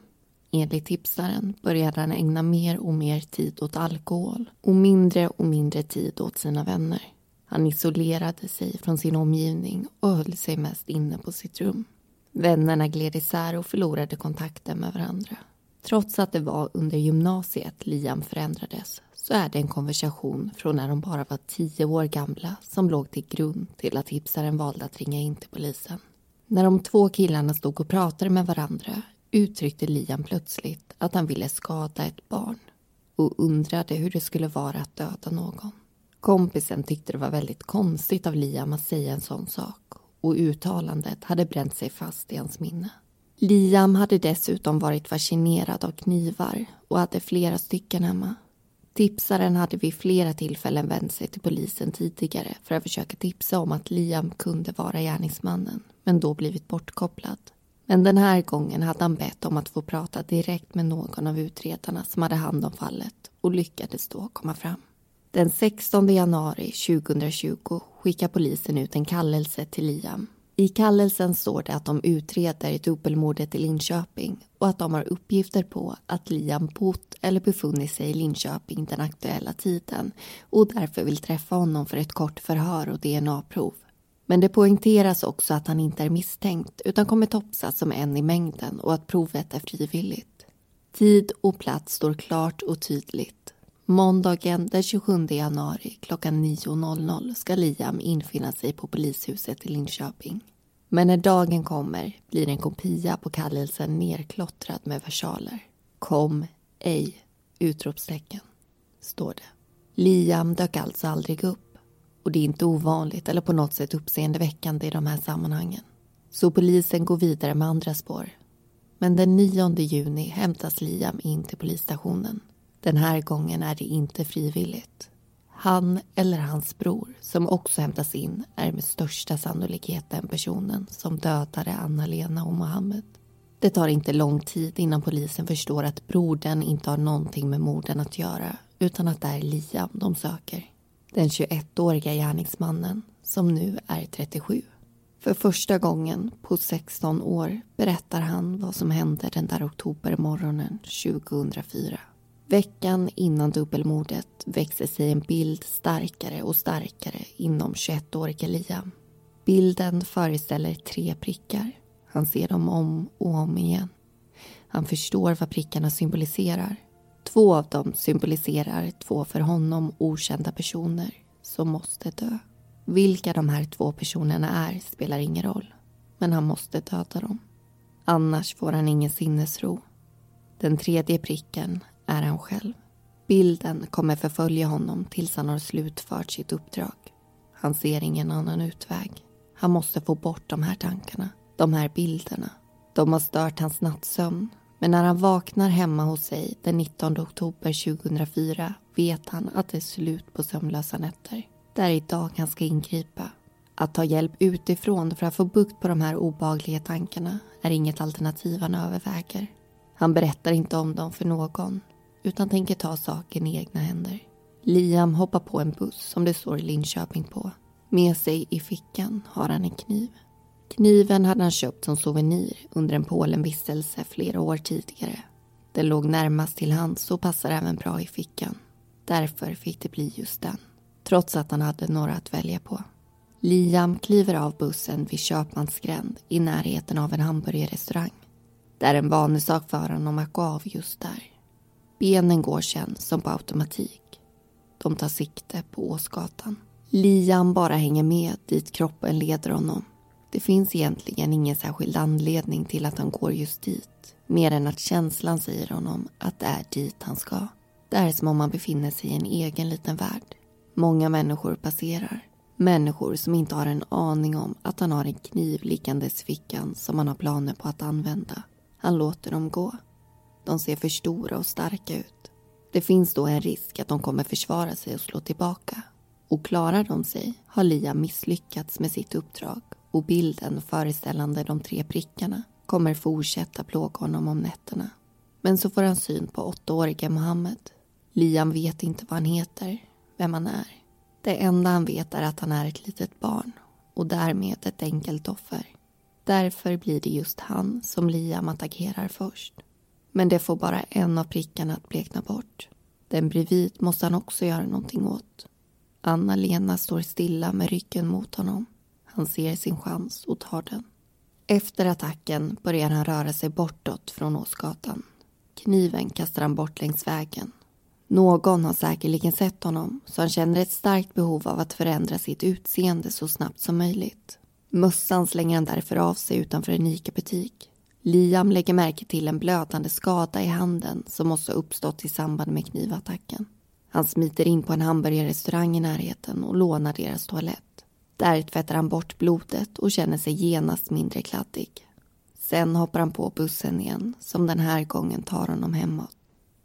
Enligt 0.52 0.86
tipsaren 0.86 1.54
började 1.62 2.00
han 2.00 2.12
ägna 2.12 2.42
mer 2.42 2.78
och 2.78 2.94
mer 2.94 3.20
tid 3.20 3.62
åt 3.62 3.76
alkohol 3.76 4.50
och 4.60 4.74
mindre 4.74 5.28
och 5.28 5.44
mindre 5.44 5.82
tid 5.82 6.20
åt 6.20 6.38
sina 6.38 6.64
vänner. 6.64 7.02
Han 7.44 7.66
isolerade 7.66 8.48
sig 8.48 8.78
från 8.78 8.98
sin 8.98 9.16
omgivning 9.16 9.86
och 10.00 10.08
höll 10.08 10.36
sig 10.36 10.56
mest 10.56 10.88
inne 10.88 11.18
på 11.18 11.32
sitt 11.32 11.60
rum. 11.60 11.84
Vännerna 12.32 12.88
gled 12.88 13.16
isär 13.16 13.58
och 13.58 13.66
förlorade 13.66 14.16
kontakten 14.16 14.78
med 14.78 14.92
varandra. 14.92 15.36
Trots 15.82 16.18
att 16.18 16.32
det 16.32 16.40
var 16.40 16.70
under 16.72 16.98
gymnasiet 16.98 17.86
Liam 17.86 18.22
förändrades 18.22 19.02
så 19.14 19.34
är 19.34 19.48
det 19.48 19.58
en 19.58 19.68
konversation 19.68 20.50
från 20.56 20.76
när 20.76 20.88
de 20.88 21.00
bara 21.00 21.24
var 21.28 21.38
tio 21.46 21.84
år 21.84 22.04
gamla 22.04 22.56
som 22.62 22.90
låg 22.90 23.10
till 23.10 23.26
grund 23.28 23.66
till 23.76 23.96
att 23.96 24.06
tipsaren 24.06 24.56
valde 24.56 24.84
att 24.84 24.96
ringa 24.96 25.18
in 25.18 25.36
till 25.36 25.48
polisen. 25.48 25.98
När 26.46 26.64
de 26.64 26.80
två 26.80 27.08
killarna 27.08 27.54
stod 27.54 27.80
och 27.80 27.88
pratade 27.88 28.30
med 28.30 28.46
varandra 28.46 29.02
uttryckte 29.30 29.86
Liam 29.86 30.22
plötsligt 30.22 30.94
att 30.98 31.14
han 31.14 31.26
ville 31.26 31.48
skada 31.48 32.04
ett 32.04 32.28
barn 32.28 32.58
och 33.16 33.34
undrade 33.38 33.94
hur 33.94 34.10
det 34.10 34.20
skulle 34.20 34.48
vara 34.48 34.78
att 34.78 34.96
döda 34.96 35.30
någon. 35.30 35.70
Kompisen 36.20 36.82
tyckte 36.82 37.12
det 37.12 37.18
var 37.18 37.30
väldigt 37.30 37.62
konstigt 37.62 38.26
av 38.26 38.34
Liam 38.34 38.72
att 38.72 38.84
säga 38.84 39.12
en 39.12 39.20
sån 39.20 39.46
sak 39.46 39.92
och 40.20 40.34
uttalandet 40.34 41.24
hade 41.24 41.44
bränt 41.44 41.74
sig 41.74 41.90
fast 41.90 42.32
i 42.32 42.36
hans 42.36 42.60
minne. 42.60 42.90
Liam 43.36 43.94
hade 43.94 44.18
dessutom 44.18 44.78
varit 44.78 45.08
fascinerad 45.08 45.84
av 45.84 45.90
knivar 45.92 46.64
och 46.88 46.98
hade 46.98 47.20
flera 47.20 47.58
stycken 47.58 48.04
hemma. 48.04 48.34
Tipsaren 48.92 49.56
hade 49.56 49.76
vid 49.76 49.94
flera 49.94 50.32
tillfällen 50.32 50.88
vänt 50.88 51.12
sig 51.12 51.26
till 51.26 51.40
polisen 51.40 51.92
tidigare 51.92 52.56
för 52.62 52.74
att 52.74 52.82
försöka 52.82 53.16
tipsa 53.16 53.58
om 53.58 53.72
att 53.72 53.90
Liam 53.90 54.30
kunde 54.30 54.72
vara 54.72 55.00
gärningsmannen 55.00 55.82
men 56.04 56.20
då 56.20 56.34
blivit 56.34 56.68
bortkopplad. 56.68 57.38
Men 57.90 58.02
den 58.02 58.18
här 58.18 58.42
gången 58.42 58.82
hade 58.82 59.04
han 59.04 59.14
bett 59.14 59.44
om 59.44 59.56
att 59.56 59.68
få 59.68 59.82
prata 59.82 60.22
direkt 60.22 60.74
med 60.74 60.84
någon 60.84 61.26
av 61.26 61.38
utredarna 61.38 62.04
som 62.04 62.22
hade 62.22 62.34
hand 62.34 62.64
om 62.64 62.72
fallet 62.72 63.30
och 63.40 63.50
lyckades 63.50 64.08
då 64.08 64.28
komma 64.32 64.54
fram. 64.54 64.82
Den 65.30 65.50
16 65.50 66.08
januari 66.08 66.72
2020 66.72 67.80
skickar 68.00 68.28
polisen 68.28 68.78
ut 68.78 68.96
en 68.96 69.04
kallelse 69.04 69.64
till 69.64 69.86
Liam. 69.86 70.26
I 70.56 70.68
kallelsen 70.68 71.34
står 71.34 71.62
det 71.62 71.74
att 71.74 71.84
de 71.84 72.00
utreder 72.04 72.78
dubbelmordet 72.78 73.54
i 73.54 73.58
Linköping 73.58 74.48
och 74.58 74.68
att 74.68 74.78
de 74.78 74.94
har 74.94 75.12
uppgifter 75.12 75.62
på 75.62 75.96
att 76.06 76.30
Liam 76.30 76.66
bott 76.66 77.14
eller 77.20 77.40
befunnit 77.40 77.92
sig 77.92 78.10
i 78.10 78.14
Linköping 78.14 78.84
den 78.84 79.00
aktuella 79.00 79.52
tiden 79.52 80.12
och 80.50 80.68
därför 80.74 81.04
vill 81.04 81.16
träffa 81.16 81.56
honom 81.56 81.86
för 81.86 81.96
ett 81.96 82.12
kort 82.12 82.40
förhör 82.40 82.88
och 82.88 82.98
DNA-prov. 82.98 83.74
Men 84.30 84.40
det 84.40 84.48
poängteras 84.48 85.22
också 85.22 85.54
att 85.54 85.66
han 85.66 85.80
inte 85.80 86.04
är 86.04 86.10
misstänkt 86.10 86.80
utan 86.84 87.06
kommer 87.06 87.26
topsas 87.26 87.78
som 87.78 87.92
en 87.92 88.16
i 88.16 88.22
mängden 88.22 88.80
och 88.80 88.94
att 88.94 89.06
provet 89.06 89.54
är 89.54 89.60
frivilligt. 89.60 90.46
Tid 90.92 91.32
och 91.40 91.58
plats 91.58 91.94
står 91.94 92.14
klart 92.14 92.62
och 92.62 92.80
tydligt. 92.80 93.54
Måndagen 93.84 94.66
den 94.66 94.82
27 94.82 95.26
januari 95.30 95.98
klockan 96.00 96.44
9.00 96.44 97.34
ska 97.34 97.54
Liam 97.54 98.00
infinna 98.00 98.52
sig 98.52 98.72
på 98.72 98.86
polishuset 98.86 99.66
i 99.66 99.68
Linköping. 99.68 100.44
Men 100.88 101.06
när 101.06 101.16
dagen 101.16 101.64
kommer 101.64 102.16
blir 102.30 102.48
en 102.48 102.58
kopia 102.58 103.16
på 103.16 103.30
kallelsen 103.30 103.98
nerklottrad 103.98 104.80
med 104.84 105.02
versaler. 105.04 105.58
Kom 105.98 106.46
ej! 106.78 107.24
Utropstecken, 107.58 108.40
står 109.00 109.34
det. 109.34 110.02
Liam 110.02 110.54
dök 110.54 110.76
alltså 110.76 111.08
aldrig 111.08 111.44
upp 111.44 111.69
och 112.22 112.32
det 112.32 112.38
är 112.38 112.44
inte 112.44 112.64
ovanligt 112.64 113.28
eller 113.28 113.40
på 113.40 113.52
något 113.52 113.74
sätt 113.74 113.94
uppseendeväckande 113.94 114.86
i 114.86 114.90
de 114.90 115.06
här 115.06 115.16
sammanhangen. 115.16 115.82
Så 116.30 116.50
polisen 116.50 117.04
går 117.04 117.16
vidare 117.16 117.54
med 117.54 117.68
andra 117.68 117.94
spår. 117.94 118.28
Men 118.98 119.16
den 119.16 119.36
9 119.36 119.74
juni 119.78 120.28
hämtas 120.28 120.80
Liam 120.80 121.20
in 121.22 121.42
till 121.42 121.58
polisstationen. 121.58 122.40
Den 122.80 122.96
här 122.96 123.20
gången 123.20 123.62
är 123.62 123.74
det 123.74 123.84
inte 123.84 124.24
frivilligt. 124.24 125.10
Han 125.48 126.00
eller 126.14 126.38
hans 126.38 126.78
bror, 126.78 127.14
som 127.20 127.48
också 127.48 127.80
hämtas 127.80 128.14
in, 128.14 128.44
är 128.56 128.72
med 128.72 128.84
största 128.84 129.38
sannolikhet 129.38 130.04
den 130.10 130.28
personen 130.28 130.86
som 130.90 131.18
dödade 131.18 131.72
Anna-Lena 131.72 132.44
och 132.44 132.54
Mohammed. 132.54 133.02
Det 133.58 133.70
tar 133.70 133.88
inte 133.88 134.12
lång 134.12 134.40
tid 134.40 134.78
innan 134.78 135.02
polisen 135.02 135.46
förstår 135.46 135.84
att 135.84 136.06
brodern 136.06 136.62
inte 136.62 136.90
har 136.90 136.96
någonting 136.96 137.50
med 137.50 137.60
morden 137.60 138.00
att 138.00 138.18
göra 138.18 138.56
utan 138.78 139.08
att 139.08 139.20
det 139.20 139.28
är 139.28 139.40
Liam 139.40 139.90
de 139.92 140.14
söker. 140.14 140.70
Den 141.14 141.28
21-åriga 141.28 142.14
gärningsmannen 142.14 143.02
som 143.22 143.54
nu 143.54 143.78
är 143.86 144.06
37. 144.06 144.62
För 145.20 145.34
första 145.34 145.78
gången 145.78 146.30
på 146.42 146.56
16 146.56 147.22
år 147.22 147.60
berättar 147.76 148.20
han 148.20 148.60
vad 148.60 148.74
som 148.74 148.90
hände 148.90 149.28
den 149.32 149.46
där 149.46 149.66
oktobermorgonen 149.66 150.78
2004. 150.78 152.00
Veckan 152.46 153.10
innan 153.14 153.50
dubbelmordet 153.50 154.26
växer 154.46 154.86
sig 154.86 155.12
en 155.12 155.20
bild 155.20 155.64
starkare 155.64 156.42
och 156.42 156.56
starkare 156.56 157.18
inom 157.36 157.72
21-årige 157.72 158.48
Liam. 158.48 158.90
Bilden 159.44 160.00
föreställer 160.00 160.74
tre 160.74 161.14
prickar. 161.14 161.70
Han 162.06 162.26
ser 162.26 162.48
dem 162.48 162.68
om 162.68 163.08
och 163.18 163.34
om 163.34 163.58
igen. 163.58 163.88
Han 164.68 164.84
förstår 164.84 165.36
vad 165.40 165.50
prickarna 165.50 165.90
symboliserar. 165.90 166.76
Två 167.24 167.54
av 167.54 167.68
dem 167.68 167.92
symboliserar 167.94 168.90
två 168.90 169.24
för 169.24 169.40
honom 169.40 169.92
okända 169.98 170.52
personer 170.52 171.14
som 171.42 171.68
måste 171.68 172.10
dö. 172.10 172.38
Vilka 172.84 173.32
de 173.32 173.48
här 173.48 173.64
två 173.64 173.92
personerna 173.92 174.68
är 174.68 174.78
spelar 174.78 175.18
ingen 175.18 175.42
roll. 175.42 175.74
Men 176.18 176.32
han 176.32 176.44
måste 176.44 176.80
döda 176.80 177.20
dem. 177.20 177.38
Annars 178.04 178.54
får 178.54 178.72
han 178.72 178.88
ingen 178.88 179.10
sinnesro. 179.10 179.80
Den 180.58 180.76
tredje 180.76 181.18
pricken 181.18 181.80
är 182.06 182.22
han 182.22 182.38
själv. 182.38 182.72
Bilden 183.26 183.86
kommer 183.90 184.16
förfölja 184.16 184.66
honom 184.66 185.04
tills 185.04 185.36
han 185.36 185.48
har 185.48 185.58
slutfört 185.58 186.30
sitt 186.30 186.52
uppdrag. 186.52 186.94
Han 187.54 187.74
ser 187.74 188.04
ingen 188.04 188.30
annan 188.30 188.60
utväg. 188.60 189.12
Han 189.54 189.70
måste 189.70 190.00
få 190.00 190.14
bort 190.14 190.42
de 190.46 190.62
här 190.62 190.74
tankarna, 190.74 191.28
de 191.56 191.72
här 191.72 191.90
bilderna. 191.94 192.50
De 192.92 193.12
har 193.12 193.20
stört 193.20 193.60
hans 193.60 193.80
nattsömn. 193.80 194.48
Men 194.82 194.90
när 194.90 195.04
han 195.04 195.16
vaknar 195.18 195.68
hemma 195.68 196.04
hos 196.04 196.24
sig 196.24 196.54
den 196.62 196.76
19 196.76 197.18
oktober 197.18 197.96
2004 197.96 198.74
vet 198.94 199.28
han 199.28 199.50
att 199.54 199.68
det 199.68 199.76
är 199.76 199.80
slut 199.80 200.32
på 200.32 200.42
sömnlösa 200.42 200.98
nätter. 200.98 201.48
Det 201.74 201.82
är 201.82 201.90
idag 201.90 202.30
han 202.36 202.46
ska 202.46 202.64
ingripa. 202.64 203.30
Att 203.74 203.94
ta 203.94 204.04
hjälp 204.04 204.32
utifrån 204.38 205.16
för 205.16 205.26
att 205.26 205.34
få 205.34 205.44
bukt 205.44 205.80
på 205.80 205.88
de 205.88 206.00
här 206.00 206.16
obehagliga 206.16 206.80
tankarna 206.80 207.38
är 207.62 207.70
inget 207.70 208.00
alternativ 208.00 208.60
han 208.60 208.74
överväger. 208.74 209.46
Han 209.94 210.14
berättar 210.14 210.52
inte 210.52 210.76
om 210.76 210.94
dem 210.94 211.12
för 211.12 211.24
någon 211.24 211.80
utan 212.22 212.48
tänker 212.48 212.74
ta 212.74 212.96
saken 212.96 213.46
i 213.46 213.56
egna 213.56 213.80
händer. 213.80 214.18
Liam 214.62 215.14
hoppar 215.14 215.40
på 215.40 215.60
en 215.60 215.70
buss 215.70 216.08
som 216.08 216.24
det 216.24 216.34
står 216.34 216.58
Linköping 216.58 217.24
på. 217.24 217.50
Med 217.88 218.16
sig 218.16 218.46
i 218.50 218.60
fickan 218.60 219.22
har 219.28 219.48
han 219.48 219.64
en 219.64 219.70
kniv. 219.70 220.08
Kniven 220.74 221.24
hade 221.24 221.42
han 221.42 221.50
köpt 221.50 221.84
som 221.84 221.96
souvenir 221.96 222.56
under 222.70 222.94
en 222.94 223.04
Polenvistelse 223.04 224.04
flera 224.04 224.40
år 224.40 224.56
tidigare. 224.56 225.18
Den 225.72 225.86
låg 225.88 226.04
närmast 226.04 226.56
till 226.56 226.72
hands 226.72 227.10
och 227.10 227.20
passar 227.20 227.50
även 227.50 227.76
bra 227.76 228.00
i 228.00 228.06
fickan. 228.06 228.58
Därför 229.04 229.54
fick 229.54 229.80
det 229.80 229.90
bli 229.90 230.12
just 230.16 230.40
den 230.40 230.56
trots 231.10 231.36
att 231.36 231.50
han 231.50 231.62
hade 231.62 231.92
några 231.92 232.12
att 232.12 232.34
välja 232.34 232.60
på. 232.60 232.82
Liam 233.40 233.98
kliver 233.98 234.34
av 234.34 234.56
bussen 234.56 235.04
vid 235.04 235.18
Köpmansgränd 235.18 236.20
i 236.28 236.40
närheten 236.40 236.98
av 236.98 237.12
en 237.12 237.20
hamburgerrestaurang. 237.20 238.12
Det 238.78 238.86
är 238.86 238.94
en 238.94 239.08
vanesak 239.08 239.70
för 239.70 239.88
honom 239.88 240.18
att 240.18 240.32
gå 240.32 240.42
av 240.42 240.62
just 240.64 241.00
där. 241.00 241.22
Benen 241.98 242.42
går 242.42 242.60
sen 242.60 242.94
som 242.98 243.20
på 243.20 243.30
automatik. 243.30 244.02
De 244.78 244.96
tar 244.96 245.08
sikte 245.08 245.62
på 245.70 245.90
Åsgatan. 245.90 246.56
Liam 246.90 247.54
bara 247.54 247.76
hänger 247.76 248.02
med 248.02 248.36
dit 248.46 248.72
kroppen 248.72 249.18
leder 249.18 249.50
honom. 249.50 249.84
Det 250.30 250.40
finns 250.40 250.74
egentligen 250.74 251.32
ingen 251.32 251.56
särskild 251.56 251.96
anledning 251.96 252.64
till 252.64 252.86
att 252.86 252.98
han 252.98 253.10
går 253.10 253.32
just 253.32 253.62
dit. 253.62 254.14
Mer 254.26 254.50
än 254.50 254.66
att 254.66 254.78
känslan 254.78 255.38
säger 255.38 255.68
honom 255.68 256.08
att 256.18 256.38
det 256.38 256.46
är 256.46 256.64
dit 256.70 256.96
han 256.98 257.16
ska. 257.16 257.48
Det 257.88 257.96
är 257.96 258.12
som 258.12 258.28
om 258.28 258.40
han 258.40 258.50
befinner 258.50 258.90
sig 258.90 259.10
i 259.10 259.16
en 259.16 259.26
egen 259.26 259.68
liten 259.68 259.96
värld. 259.96 260.34
Många 260.74 261.08
människor 261.08 261.54
passerar. 261.54 262.26
Människor 262.56 263.16
som 263.16 263.34
inte 263.34 263.54
har 263.54 263.66
en 263.66 263.84
aning 263.88 264.36
om 264.36 264.54
att 264.62 264.80
han 264.80 264.92
har 264.92 265.04
en 265.04 265.14
kniv 265.14 265.62
liggandes 265.62 266.22
i 266.22 266.24
fickan 266.24 266.74
som 266.74 266.98
han 266.98 267.08
har 267.08 267.14
planer 267.14 267.54
på 267.54 267.68
att 267.68 267.82
använda. 267.82 268.42
Han 268.78 268.98
låter 268.98 269.30
dem 269.30 269.50
gå. 269.50 269.72
De 270.44 270.58
ser 270.58 270.76
för 270.76 270.88
stora 270.88 271.38
och 271.38 271.46
starka 271.46 271.98
ut. 271.98 272.30
Det 272.72 272.80
finns 272.80 273.14
då 273.14 273.26
en 273.26 273.40
risk 273.40 273.78
att 273.78 273.88
de 273.88 274.02
kommer 274.02 274.24
försvara 274.24 274.76
sig 274.76 274.94
och 274.94 275.00
slå 275.00 275.20
tillbaka. 275.20 275.82
Och 276.28 276.44
klarar 276.44 276.84
de 276.84 277.04
sig 277.04 277.34
har 277.46 277.64
Lia 277.64 277.94
misslyckats 277.94 278.80
med 278.80 278.90
sitt 278.90 279.14
uppdrag 279.14 279.60
och 279.90 280.04
bilden 280.04 280.62
föreställande 280.62 281.42
de 281.42 281.60
tre 281.60 281.84
prickarna 281.84 282.42
kommer 282.66 282.94
fortsätta 282.94 283.64
plåga 283.64 283.98
honom 283.98 284.28
om 284.28 284.38
nätterna. 284.38 284.90
Men 285.40 285.58
så 285.58 285.70
får 285.70 285.82
han 285.82 285.96
syn 285.96 286.26
på 286.26 286.42
åttaårige 286.42 287.08
Mohammed. 287.08 287.70
Liam 288.12 288.52
vet 288.52 288.82
inte 288.82 289.06
vad 289.08 289.16
han 289.16 289.24
heter 289.24 289.78
vem 290.16 290.34
han 290.34 290.46
är. 290.46 290.66
Det 291.22 291.42
enda 291.42 291.70
han 291.70 291.84
vet 291.84 292.14
är 292.14 292.22
att 292.22 292.40
han 292.40 292.52
är 292.52 292.66
ett 292.66 292.86
litet 292.86 293.20
barn 293.20 293.52
och 293.94 294.06
därmed 294.06 294.56
ett 294.62 294.82
enkelt 294.82 295.28
offer. 295.28 295.66
Därför 296.24 296.76
blir 296.76 297.00
det 297.00 297.10
just 297.10 297.40
han 297.40 297.82
som 297.84 298.10
Liam 298.10 298.48
attackerar 298.48 299.08
först. 299.08 299.54
Men 300.12 300.28
det 300.28 300.38
får 300.38 300.56
bara 300.56 300.80
en 300.80 301.18
av 301.18 301.24
prickarna 301.24 301.74
att 301.74 301.88
blekna 301.88 302.20
bort. 302.20 302.68
Den 303.08 303.28
bredvid 303.28 303.82
måste 303.82 304.06
han 304.06 304.14
också 304.14 304.46
göra 304.46 304.62
någonting 304.62 305.06
åt. 305.06 305.46
Anna-Lena 306.00 306.78
står 306.78 307.00
stilla 307.00 307.52
med 307.52 307.68
ryggen 307.68 308.06
mot 308.06 308.34
honom. 308.34 308.66
Han 309.20 309.26
ser 309.26 309.56
sin 309.56 309.76
chans 309.76 310.24
och 310.24 310.38
tar 310.38 310.62
den. 310.62 310.84
Efter 311.46 311.86
attacken 311.86 312.56
börjar 312.62 312.90
han 312.90 313.04
röra 313.04 313.32
sig 313.32 313.48
bortåt 313.48 314.10
från 314.10 314.36
Åsgatan. 314.36 315.02
Kniven 315.54 316.10
kastar 316.10 316.42
han 316.42 316.54
bort 316.54 316.80
längs 316.80 317.06
vägen 317.06 317.52
någon 318.10 318.64
har 318.64 318.72
säkerligen 318.72 319.32
sett 319.32 319.64
honom 319.64 320.00
så 320.06 320.22
han 320.22 320.28
känner 320.28 320.60
ett 320.60 320.72
starkt 320.72 321.14
behov 321.14 321.48
av 321.48 321.60
att 321.60 321.72
förändra 321.72 322.18
sitt 322.18 322.44
utseende 322.44 323.10
så 323.10 323.28
snabbt 323.28 323.60
som 323.60 323.78
möjligt. 323.78 324.38
Mössan 324.70 325.26
slänger 325.26 325.54
han 325.54 325.64
därför 325.64 325.96
av 325.96 326.14
sig 326.14 326.36
utanför 326.36 326.72
en 326.72 326.86
ICA-butik. 326.86 327.70
Liam 328.02 328.52
lägger 328.52 328.74
märke 328.74 329.04
till 329.04 329.28
en 329.28 329.38
blödande 329.38 329.88
skada 329.88 330.42
i 330.42 330.46
handen 330.46 331.02
som 331.06 331.28
måste 331.28 331.52
ha 331.52 331.58
uppstått 331.58 332.04
i 332.04 332.08
samband 332.08 332.52
med 332.52 332.66
knivattacken. 332.66 333.46
Han 333.90 334.04
smiter 334.04 334.46
in 334.46 334.62
på 334.62 334.72
en 334.72 334.80
hamburgerrestaurang 334.80 335.76
i 335.76 335.80
närheten 335.80 336.44
och 336.44 336.56
lånar 336.56 336.92
deras 336.92 337.26
toalett. 337.26 337.69
Där 338.20 338.42
tvättar 338.42 338.74
han 338.74 338.88
bort 338.88 339.18
blodet 339.18 339.78
och 339.78 339.90
känner 339.90 340.18
sig 340.18 340.32
genast 340.32 340.90
mindre 340.90 341.22
kladdig. 341.22 341.70
Sen 342.38 342.76
hoppar 342.76 343.00
han 343.00 343.12
på 343.12 343.32
bussen 343.36 343.80
igen 343.80 344.14
som 344.20 344.46
den 344.46 344.58
här 344.58 344.84
gången 344.84 345.22
tar 345.22 345.46
honom 345.46 345.74
hemåt. 345.74 346.16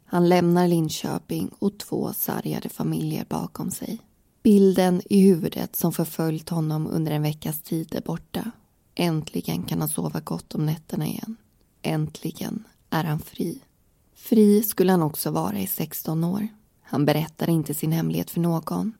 Han 0.04 0.28
lämnar 0.28 0.68
Linköping 0.68 1.50
och 1.58 1.78
två 1.78 2.12
sargade 2.12 2.68
familjer 2.68 3.26
bakom 3.28 3.70
sig. 3.70 3.98
Bilden 4.42 5.02
i 5.04 5.20
huvudet 5.20 5.76
som 5.76 5.92
förföljt 5.92 6.48
honom 6.48 6.86
under 6.86 7.12
en 7.12 7.22
veckas 7.22 7.62
tid 7.62 7.94
är 7.94 8.00
borta. 8.00 8.50
Äntligen 8.94 9.62
kan 9.62 9.80
han 9.80 9.88
sova 9.88 10.20
gott 10.20 10.54
om 10.54 10.66
nätterna 10.66 11.06
igen. 11.06 11.36
Äntligen 11.82 12.64
är 12.90 13.04
han 13.04 13.18
fri. 13.18 13.58
Fri 14.14 14.62
skulle 14.62 14.92
han 14.92 15.02
också 15.02 15.30
vara 15.30 15.58
i 15.58 15.66
16 15.66 16.24
år. 16.24 16.48
Han 16.82 17.04
berättar 17.04 17.50
inte 17.50 17.74
sin 17.74 17.92
hemlighet 17.92 18.30
för 18.30 18.40
någon. 18.40 18.92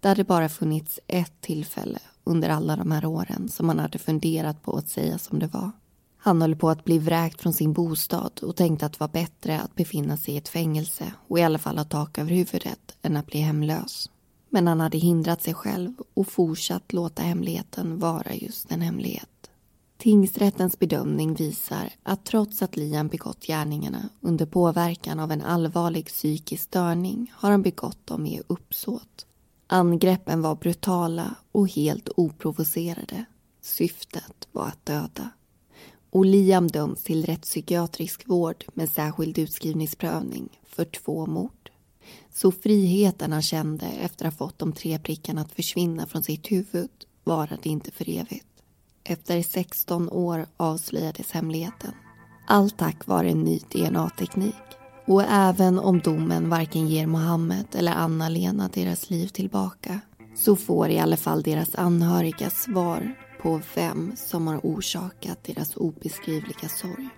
Det 0.00 0.08
hade 0.08 0.24
bara 0.24 0.48
funnits 0.48 1.00
ett 1.06 1.40
tillfälle 1.40 1.98
under 2.24 2.48
alla 2.48 2.76
de 2.76 2.90
här 2.90 3.04
åren 3.04 3.48
som 3.48 3.68
han 3.68 3.78
hade 3.78 3.98
funderat 3.98 4.62
på 4.62 4.76
att 4.76 4.88
säga 4.88 5.18
som 5.18 5.38
det 5.38 5.46
var. 5.46 5.70
Han 6.18 6.42
höll 6.42 6.56
på 6.56 6.70
att 6.70 6.84
bli 6.84 6.98
vräkt 6.98 7.40
från 7.40 7.52
sin 7.52 7.72
bostad 7.72 8.40
och 8.42 8.56
tänkte 8.56 8.86
att 8.86 8.92
det 8.92 9.00
var 9.00 9.08
bättre 9.08 9.60
att 9.60 9.74
befinna 9.74 10.16
sig 10.16 10.34
i 10.34 10.36
ett 10.36 10.48
fängelse 10.48 11.12
och 11.28 11.38
i 11.38 11.42
alla 11.42 11.58
fall 11.58 11.78
ha 11.78 11.84
tak 11.84 12.18
över 12.18 12.30
huvudet 12.30 12.96
än 13.02 13.16
att 13.16 13.26
bli 13.26 13.40
hemlös. 13.40 14.10
Men 14.50 14.66
han 14.66 14.80
hade 14.80 14.98
hindrat 14.98 15.42
sig 15.42 15.54
själv 15.54 15.92
och 16.14 16.28
fortsatt 16.28 16.92
låta 16.92 17.22
hemligheten 17.22 17.98
vara 17.98 18.34
just 18.34 18.72
en 18.72 18.80
hemlighet. 18.80 19.50
Tingsrättens 19.98 20.78
bedömning 20.78 21.34
visar 21.34 21.92
att 22.02 22.24
trots 22.24 22.62
att 22.62 22.76
Liam 22.76 23.08
begått 23.08 23.46
gärningarna 23.46 24.08
under 24.20 24.46
påverkan 24.46 25.20
av 25.20 25.32
en 25.32 25.42
allvarlig 25.42 26.06
psykisk 26.06 26.62
störning 26.62 27.32
har 27.34 27.50
han 27.50 27.62
begått 27.62 28.06
dem 28.06 28.26
i 28.26 28.42
uppsåt. 28.46 29.26
Angreppen 29.66 30.42
var 30.42 30.54
brutala 30.54 31.34
och 31.52 31.68
helt 31.68 32.08
oprovocerade. 32.16 33.24
Syftet 33.60 34.48
var 34.52 34.66
att 34.66 34.86
döda 34.86 35.30
och 36.16 36.26
Liam 36.26 36.68
döms 36.68 37.02
till 37.02 37.26
rättspsykiatrisk 37.26 38.28
vård 38.28 38.64
med 38.74 38.88
särskild 38.88 39.38
utskrivningsprövning 39.38 40.60
för 40.66 40.84
två 40.84 41.26
mord. 41.26 41.70
Så 42.32 42.52
friheten 42.52 43.32
han 43.32 43.42
kände 43.42 43.86
efter 43.86 44.26
att 44.26 44.34
ha 44.34 44.46
fått 44.46 44.58
de 44.58 44.72
tre 44.72 44.98
prickarna 44.98 45.40
att 45.40 45.52
försvinna 45.52 46.06
från 46.06 46.22
sitt 46.22 46.50
huvud 46.52 46.90
varade 47.24 47.68
inte 47.68 47.90
för 47.90 48.08
evigt. 48.08 48.46
Efter 49.04 49.42
16 49.42 50.10
år 50.10 50.46
avslöjades 50.56 51.30
hemligheten. 51.30 51.92
Allt 52.46 52.78
tack 52.78 53.06
vare 53.06 53.30
en 53.30 53.40
ny 53.40 53.58
DNA-teknik. 53.58 54.54
Och 55.06 55.22
även 55.22 55.78
om 55.78 56.00
domen 56.00 56.48
varken 56.48 56.88
ger 56.88 57.06
Mohammed 57.06 57.66
eller 57.72 57.92
Anna-Lena 57.92 58.70
deras 58.74 59.10
liv 59.10 59.26
tillbaka 59.26 60.00
så 60.36 60.56
får 60.56 60.88
i 60.88 60.98
alla 60.98 61.16
fall 61.16 61.42
deras 61.42 61.74
anhöriga 61.74 62.50
svar 62.50 63.14
på 63.42 63.60
vem 63.74 64.12
som 64.16 64.46
har 64.46 64.60
orsakat 64.62 65.44
deras 65.44 65.76
obeskrivliga 65.76 66.68
sorg. 66.68 67.08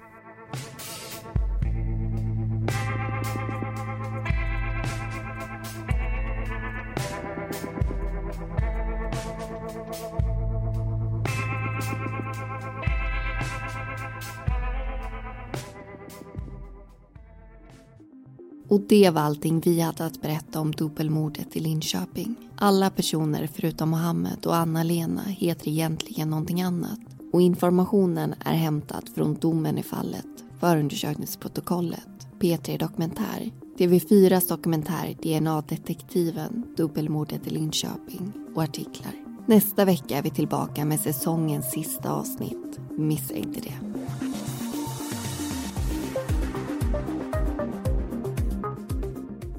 Och 18.69 18.81
det 18.81 19.11
var 19.11 19.23
allting 19.23 19.61
vi 19.61 19.81
hade 19.81 20.05
att 20.05 20.23
berätta 20.23 20.61
om 20.61 20.73
dubbelmordet 20.73 21.57
i 21.57 21.61
Linköping. 21.61 22.35
Alla 22.57 22.91
personer 22.91 23.49
förutom 23.55 23.91
Mohammed 23.91 24.47
och 24.47 24.57
Anna-Lena 24.57 25.23
heter 25.23 25.69
egentligen 25.69 26.31
någonting 26.31 26.63
annat. 26.63 27.01
Och 27.33 27.41
informationen 27.41 28.35
är 28.45 28.55
hämtad 28.55 29.11
från 29.15 29.35
domen 29.35 29.79
i 29.79 29.83
fallet, 29.83 30.27
förundersökningsprotokollet, 30.61 32.29
P3 32.41 32.79
Dokumentär, 32.79 33.51
TV4s 33.79 34.49
dokumentär 34.49 35.17
DNA-detektiven, 35.23 36.75
dubbelmordet 36.77 37.47
i 37.47 37.51
Linköping 37.51 38.33
och 38.55 38.63
artiklar. 38.63 39.13
Nästa 39.47 39.85
vecka 39.85 40.19
är 40.19 40.23
vi 40.23 40.31
tillbaka 40.31 40.85
med 40.85 41.01
säsongens 41.01 41.71
sista 41.71 42.13
avsnitt. 42.13 42.81
Missa 42.99 43.35
inte 43.35 43.61
det. 43.61 43.75